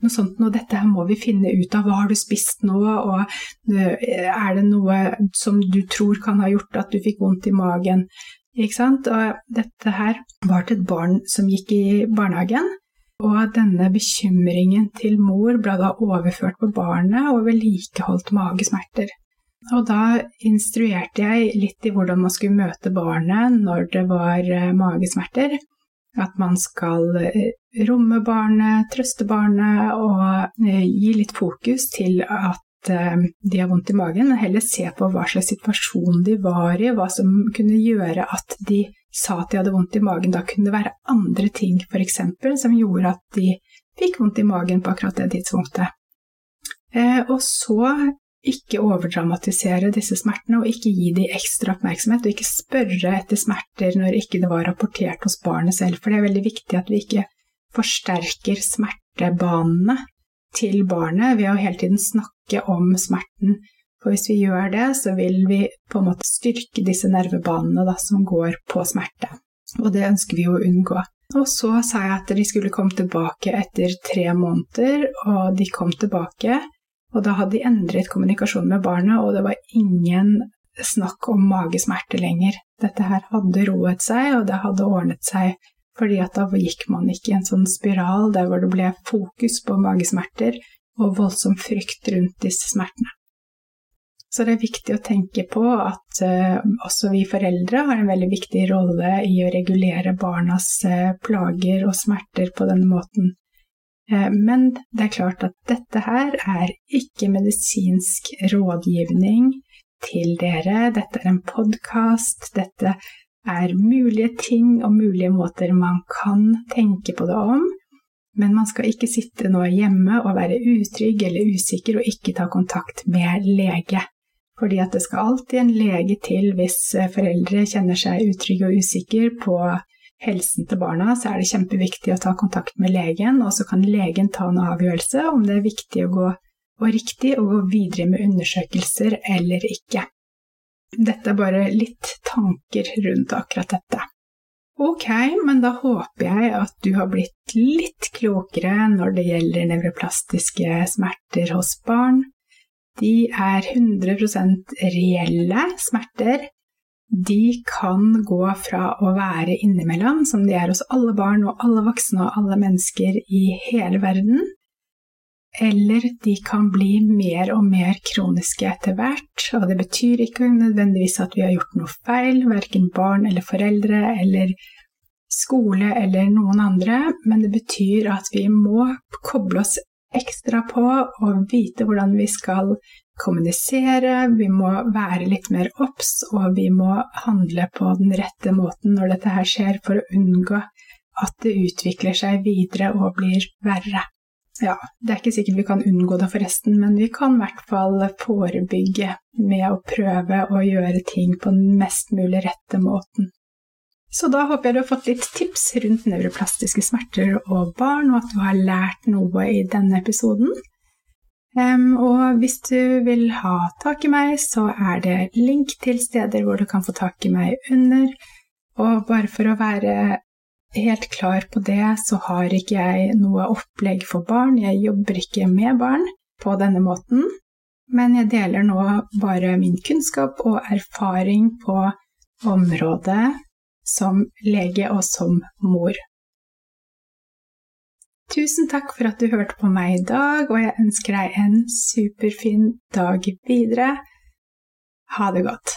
noe 0.02 0.14
sånt 0.18 0.40
noe. 0.40 0.54
'Dette 0.54 0.80
her 0.80 0.88
må 0.88 1.08
vi 1.10 1.20
finne 1.26 1.52
ut 1.52 1.76
av. 1.76 1.84
Hva 1.84 2.00
har 2.02 2.08
du 2.08 2.16
spist 2.16 2.64
nå?' 2.64 2.80
Og 3.10 3.26
eh, 3.74 3.98
'Er 4.32 4.56
det 4.56 4.66
noe 4.70 5.00
som 5.36 5.60
du 5.60 5.82
tror 5.84 6.24
kan 6.24 6.40
ha 6.40 6.48
gjort 6.48 6.80
at 6.80 6.92
du 6.92 7.00
fikk 7.04 7.20
vondt 7.20 7.48
i 7.48 7.52
magen?' 7.52 8.08
Ikke 8.56 8.76
sant? 8.76 9.08
Og 9.10 9.34
dette 9.50 9.90
her 9.90 10.20
var 10.46 10.64
til 10.64 10.78
et 10.78 10.88
barn 10.88 11.22
som 11.26 11.48
gikk 11.50 11.72
i 11.74 12.06
barnehagen. 12.06 12.70
Og 13.22 13.54
denne 13.56 13.90
bekymringen 13.94 14.90
til 14.98 15.20
mor 15.22 15.60
ble 15.62 15.76
da 15.80 15.94
overført 16.02 16.58
på 16.60 16.72
barnet 16.76 17.30
og 17.32 17.46
vedlikeholdt 17.46 18.34
magesmerter. 18.36 19.12
Og 19.72 19.86
da 19.88 20.20
instruerte 20.44 21.24
jeg 21.24 21.54
litt 21.56 21.86
i 21.88 21.94
hvordan 21.96 22.24
man 22.26 22.34
skulle 22.34 22.58
møte 22.58 22.92
barnet 22.92 23.62
når 23.64 23.88
det 23.94 24.04
var 24.10 24.42
eh, 24.44 24.74
magesmerter. 24.76 25.56
At 26.20 26.36
man 26.42 26.58
skal 26.60 27.16
eh, 27.22 27.54
romme 27.88 28.20
barnet, 28.26 28.90
trøste 28.94 29.26
barnet 29.30 29.94
og 29.96 30.68
eh, 30.68 30.84
gi 30.84 31.14
litt 31.22 31.32
fokus 31.38 31.88
til 31.94 32.22
at 32.28 32.60
de 32.84 33.60
har 33.62 33.70
vondt 33.72 33.94
i 33.94 33.96
magen, 33.96 34.28
men 34.28 34.42
heller 34.42 34.60
se 34.60 34.84
på 34.98 35.08
hva 35.08 35.24
slags 35.32 35.54
situasjon 35.54 36.18
de 36.26 36.34
var 36.44 36.82
i, 36.84 36.90
hva 36.92 37.06
som 37.08 37.30
kunne 37.56 37.78
gjøre 37.80 38.26
at 38.28 38.58
de 38.68 38.82
sa 39.14 39.38
at 39.42 39.52
de 39.52 39.60
hadde 39.62 39.74
vondt 39.74 39.96
i 40.00 40.04
magen, 40.04 40.34
da 40.34 40.42
kunne 40.48 40.70
det 40.70 40.76
være 40.76 40.96
andre 41.14 41.50
ting 41.54 41.80
f.eks. 41.86 42.20
som 42.62 42.78
gjorde 42.78 43.14
at 43.14 43.38
de 43.38 43.58
fikk 44.00 44.20
vondt 44.22 44.42
i 44.42 44.48
magen 44.48 44.82
på 44.82 44.94
akkurat 44.94 45.22
det 45.22 45.30
tidspunktet. 45.36 45.94
Eh, 46.94 47.22
og 47.30 47.40
så 47.46 48.14
ikke 48.44 48.82
overdramatisere 48.84 49.92
disse 49.96 50.18
smertene 50.20 50.60
og 50.60 50.68
ikke 50.68 50.92
gi 50.92 51.12
dem 51.16 51.36
ekstra 51.38 51.78
oppmerksomhet, 51.78 52.26
og 52.26 52.34
ikke 52.34 52.48
spørre 52.48 53.14
etter 53.20 53.40
smerter 53.40 53.96
når 54.00 54.18
ikke 54.20 54.42
det 54.44 54.50
var 54.52 54.66
rapportert 54.68 55.24
hos 55.24 55.38
barnet 55.44 55.78
selv, 55.78 56.02
for 56.02 56.12
det 56.12 56.20
er 56.20 56.28
veldig 56.28 56.44
viktig 56.50 56.80
at 56.80 56.92
vi 56.92 57.00
ikke 57.06 57.28
forsterker 57.74 58.60
smertebanene 58.62 59.98
til 60.54 60.84
barnet 60.90 61.40
ved 61.40 61.50
å 61.50 61.58
hele 61.58 61.80
tiden 61.80 62.02
snakke 62.02 62.66
om 62.70 62.92
smerten 63.00 63.62
for 64.04 64.12
hvis 64.12 64.28
vi 64.30 64.42
gjør 64.44 64.70
det, 64.74 64.90
så 65.00 65.16
vil 65.16 65.46
vi 65.48 65.64
på 65.90 66.02
en 66.02 66.10
måte 66.12 66.28
styrke 66.28 66.84
disse 66.84 67.08
nervebanene 67.12 67.86
da, 67.88 67.96
som 68.00 68.26
går 68.28 68.60
på 68.70 68.84
smerte. 68.88 69.32
Og 69.80 69.90
det 69.96 70.04
ønsker 70.10 70.38
vi 70.38 70.48
å 70.52 70.60
unngå. 70.60 71.00
Og 71.40 71.46
så 71.50 71.80
sa 71.88 72.04
jeg 72.04 72.16
at 72.18 72.34
de 72.38 72.44
skulle 72.46 72.72
komme 72.74 72.94
tilbake 72.94 73.54
etter 73.58 73.96
tre 74.06 74.28
måneder, 74.38 75.08
og 75.26 75.56
de 75.58 75.70
kom 75.74 75.94
tilbake. 75.96 76.60
Og 77.16 77.24
da 77.26 77.38
hadde 77.40 77.56
de 77.56 77.64
endret 77.66 78.12
kommunikasjonen 78.12 78.76
med 78.76 78.84
barnet, 78.86 79.22
og 79.24 79.34
det 79.38 79.46
var 79.46 79.58
ingen 79.74 80.36
snakk 80.84 81.30
om 81.32 81.48
magesmerter 81.48 82.22
lenger. 82.22 82.60
Dette 82.82 83.08
her 83.08 83.24
hadde 83.32 83.66
roet 83.70 84.04
seg, 84.04 84.36
og 84.40 84.48
det 84.50 84.62
hadde 84.66 84.90
ordnet 84.90 85.24
seg, 85.26 85.56
fordi 85.98 86.20
at 86.22 86.36
da 86.36 86.48
gikk 86.58 86.88
man 86.92 87.10
ikke 87.10 87.32
i 87.32 87.38
en 87.38 87.48
sånn 87.48 87.66
spiral 87.70 88.32
der 88.34 88.50
hvor 88.50 88.62
det 88.62 88.72
ble 88.74 88.94
fokus 89.08 89.60
på 89.66 89.78
magesmerter 89.82 90.58
og 91.02 91.18
voldsom 91.20 91.56
frykt 91.58 92.10
rundt 92.14 92.40
disse 92.44 92.74
smertene. 92.74 93.14
Så 94.34 94.48
det 94.48 94.56
er 94.56 94.64
viktig 94.64 94.96
å 94.96 95.02
tenke 95.06 95.44
på 95.46 95.62
at 95.78 96.22
uh, 96.26 96.58
også 96.88 97.12
vi 97.14 97.22
foreldre 97.30 97.84
har 97.86 98.00
en 98.00 98.10
veldig 98.10 98.30
viktig 98.32 98.64
rolle 98.72 99.20
i 99.28 99.36
å 99.46 99.52
regulere 99.54 100.16
barnas 100.18 100.70
uh, 100.90 101.12
plager 101.22 101.84
og 101.86 101.94
smerter 101.94 102.50
på 102.58 102.66
denne 102.66 102.90
måten. 102.90 103.36
Uh, 104.10 104.32
men 104.34 104.72
det 104.90 105.06
er 105.06 105.12
klart 105.14 105.46
at 105.46 105.54
dette 105.70 106.02
her 106.08 106.34
er 106.50 106.74
ikke 106.90 107.30
medisinsk 107.30 108.32
rådgivning 108.56 109.52
til 110.08 110.34
dere. 110.42 110.90
Dette 110.96 111.22
er 111.22 111.30
en 111.30 111.44
podkast. 111.46 112.50
Dette 112.58 112.96
er 113.46 113.76
mulige 113.78 114.32
ting 114.40 114.80
og 114.82 114.96
mulige 114.96 115.30
måter 115.36 115.76
man 115.78 116.02
kan 116.10 116.66
tenke 116.74 117.14
på 117.14 117.30
det 117.30 117.38
om. 117.38 117.70
Men 118.42 118.58
man 118.58 118.66
skal 118.66 118.90
ikke 118.90 119.06
sitte 119.06 119.52
nå 119.54 119.62
hjemme 119.70 120.24
og 120.24 120.34
være 120.40 120.58
utrygg 120.58 121.22
eller 121.30 121.54
usikker 121.54 122.02
og 122.02 122.10
ikke 122.10 122.34
ta 122.42 122.50
kontakt 122.50 123.06
med 123.06 123.46
lege. 123.46 124.02
Fordi 124.60 124.80
at 124.84 124.94
det 124.94 125.02
skal 125.02 125.32
alltid 125.32 125.60
en 125.60 125.74
lege 125.74 126.20
til 126.24 126.52
hvis 126.58 126.78
eh, 127.00 127.10
foreldre 127.12 127.66
kjenner 127.70 127.98
seg 128.00 128.28
utrygge 128.30 128.70
og 128.70 128.78
usikre 128.84 129.32
på 129.42 129.58
helsen 130.24 130.68
til 130.70 130.80
barna, 130.80 131.18
så 131.20 131.32
er 131.32 131.42
det 131.42 131.50
kjempeviktig 131.50 132.14
å 132.14 132.22
ta 132.22 132.36
kontakt 132.40 132.78
med 132.80 132.94
legen, 132.94 133.42
og 133.44 133.52
så 133.56 133.66
kan 133.68 133.84
legen 133.84 134.30
ta 134.34 134.48
en 134.50 134.62
avgjørelse 134.62 135.26
om 135.34 135.44
det 135.48 135.58
er 135.58 135.68
viktig 135.68 136.06
å 136.06 136.14
gå 136.14 136.32
og 136.82 136.90
riktig 136.90 137.36
å 137.38 137.46
gå 137.48 137.60
videre 137.72 138.10
med 138.10 138.24
undersøkelser 138.26 139.20
eller 139.36 139.64
ikke. 139.68 140.08
Dette 140.94 141.32
er 141.32 141.38
bare 141.38 141.68
litt 141.74 142.18
tanker 142.28 142.90
rundt 143.06 143.34
akkurat 143.34 143.76
dette. 143.76 144.02
Ok, 144.84 145.06
men 145.46 145.62
da 145.62 145.76
håper 145.84 146.26
jeg 146.26 146.54
at 146.58 146.74
du 146.84 146.96
har 146.98 147.10
blitt 147.12 147.54
litt 147.56 148.10
klokere 148.16 148.88
når 148.96 149.14
det 149.18 149.26
gjelder 149.28 149.68
nevroplastiske 149.70 150.80
smerter 150.96 151.54
hos 151.54 151.76
barn, 151.86 152.24
de 153.02 153.14
er 153.30 153.66
100% 153.74 154.76
reelle 154.82 155.64
smerter. 155.82 156.50
De 157.14 157.62
kan 157.70 158.24
gå 158.26 158.44
fra 158.58 158.96
å 159.02 159.14
være 159.14 159.58
innimellom, 159.66 160.24
som 160.26 160.46
de 160.48 160.56
er 160.58 160.72
hos 160.72 160.84
alle 160.94 161.14
barn 161.18 161.46
og 161.46 161.62
alle 161.66 161.86
voksne 161.86 162.26
og 162.26 162.42
alle 162.42 162.58
mennesker 162.62 163.20
i 163.22 163.44
hele 163.68 164.02
verden, 164.02 164.42
eller 165.62 166.06
de 166.26 166.34
kan 166.46 166.70
bli 166.74 166.98
mer 167.06 167.52
og 167.54 167.66
mer 167.68 168.00
kroniske 168.10 168.66
etter 168.66 168.96
hvert. 168.98 169.50
Og 169.60 169.68
det 169.70 169.78
betyr 169.84 170.24
ikke 170.26 170.50
nødvendigvis 170.50 171.20
at 171.22 171.36
vi 171.38 171.44
har 171.46 171.54
gjort 171.54 171.76
noe 171.78 171.92
feil, 171.94 172.42
verken 172.50 172.90
barn 172.96 173.28
eller 173.30 173.46
foreldre 173.46 174.16
eller 174.24 174.56
skole 175.34 175.94
eller 175.98 176.30
noen 176.34 176.62
andre, 176.62 177.00
men 177.26 177.46
det 177.46 177.52
betyr 177.54 178.10
at 178.14 178.30
vi 178.34 178.48
må 178.50 178.88
koble 179.26 179.62
oss 179.62 179.78
ekstra 180.18 180.64
på 180.70 180.84
å 180.84 181.32
vite 181.52 181.88
hvordan 181.88 182.14
vi 182.18 182.28
skal 182.30 182.76
kommunisere, 183.24 184.28
vi 184.38 184.48
må 184.50 184.72
være 184.94 185.28
litt 185.30 185.50
mer 185.54 185.70
obs, 185.84 186.24
og 186.34 186.56
vi 186.58 186.70
må 186.74 186.96
handle 187.26 187.68
på 187.76 187.94
den 188.00 188.16
rette 188.18 188.54
måten 188.56 188.98
når 188.98 189.16
dette 189.16 189.36
her 189.36 189.48
skjer, 189.48 189.80
for 189.86 190.02
å 190.02 190.08
unngå 190.18 190.62
at 191.24 191.36
det 191.46 191.54
utvikler 191.68 192.18
seg 192.18 192.42
videre 192.46 192.92
og 192.98 193.14
blir 193.20 193.46
verre. 193.66 194.08
Ja, 194.62 194.76
det 195.02 195.14
er 195.14 195.22
ikke 195.22 195.34
sikkert 195.34 195.60
vi 195.60 195.66
kan 195.68 195.86
unngå 195.86 196.18
det 196.22 196.30
forresten, 196.30 196.76
men 196.82 196.98
vi 196.98 197.10
kan 197.14 197.38
i 197.38 197.42
hvert 197.42 197.62
fall 197.70 198.04
forebygge 198.22 199.16
med 199.42 199.66
å 199.70 199.82
prøve 199.82 200.44
å 200.54 200.62
gjøre 200.62 201.02
ting 201.10 201.38
på 201.42 201.54
den 201.54 201.78
mest 201.80 202.14
mulig 202.14 202.44
rette 202.46 202.82
måten. 202.82 203.32
Så 204.14 204.30
da 204.30 204.44
håper 204.46 204.70
jeg 204.70 204.76
du 204.76 204.80
har 204.84 204.90
fått 204.92 205.08
litt 205.10 205.26
tips 205.34 205.64
rundt 205.82 206.06
nevroplastiske 206.10 206.84
smerter 206.86 207.40
og 207.48 207.74
barn, 207.80 208.12
og 208.12 208.20
at 208.22 208.34
du 208.34 208.42
har 208.44 208.60
lært 208.60 209.10
noe 209.10 209.48
i 209.50 209.64
denne 209.66 209.98
episoden. 210.04 210.52
Um, 211.54 211.98
og 212.02 212.40
hvis 212.42 212.60
du 212.66 213.02
vil 213.06 213.28
ha 213.42 213.70
tak 213.82 214.06
i 214.06 214.12
meg, 214.14 214.36
så 214.42 214.68
er 214.74 215.02
det 215.02 215.18
link 215.38 215.76
til 215.82 216.00
steder 216.02 216.46
hvor 216.46 216.62
du 216.62 216.66
kan 216.70 216.86
få 216.86 216.94
tak 216.98 217.26
i 217.26 217.32
meg 217.34 217.58
under. 217.74 218.10
Og 218.82 219.04
bare 219.10 219.30
for 219.30 219.50
å 219.50 219.58
være 219.58 219.96
helt 220.78 221.08
klar 221.14 221.46
på 221.54 221.62
det, 221.66 221.96
så 222.06 222.18
har 222.28 222.54
ikke 222.54 222.78
jeg 222.78 223.16
noe 223.18 223.46
opplegg 223.54 224.06
for 224.10 224.26
barn. 224.26 224.58
Jeg 224.62 224.82
jobber 224.82 225.22
ikke 225.22 225.50
med 225.50 225.82
barn 225.82 226.06
på 226.42 226.54
denne 226.62 226.82
måten. 226.86 227.26
Men 227.94 228.18
jeg 228.18 228.32
deler 228.32 228.66
nå 228.66 228.82
bare 229.22 229.54
min 229.62 229.78
kunnskap 229.86 230.42
og 230.46 230.62
erfaring 230.74 231.52
på 231.62 231.78
området 232.50 233.34
som 233.88 234.26
lege 234.46 234.90
og 234.92 235.04
som 235.08 235.40
mor. 235.64 235.98
Tusen 238.34 238.70
takk 238.72 238.96
for 238.96 239.12
at 239.12 239.22
du 239.22 239.30
hørte 239.30 239.58
på 239.60 239.70
meg 239.70 240.00
i 240.00 240.04
dag, 240.10 240.50
og 240.50 240.58
jeg 240.58 240.74
ønsker 240.82 241.18
deg 241.20 241.38
en 241.44 241.58
superfin 241.70 242.70
dag 242.96 243.28
videre. 243.46 243.92
Ha 245.20 245.32
det 245.36 245.44
godt. 245.46 245.76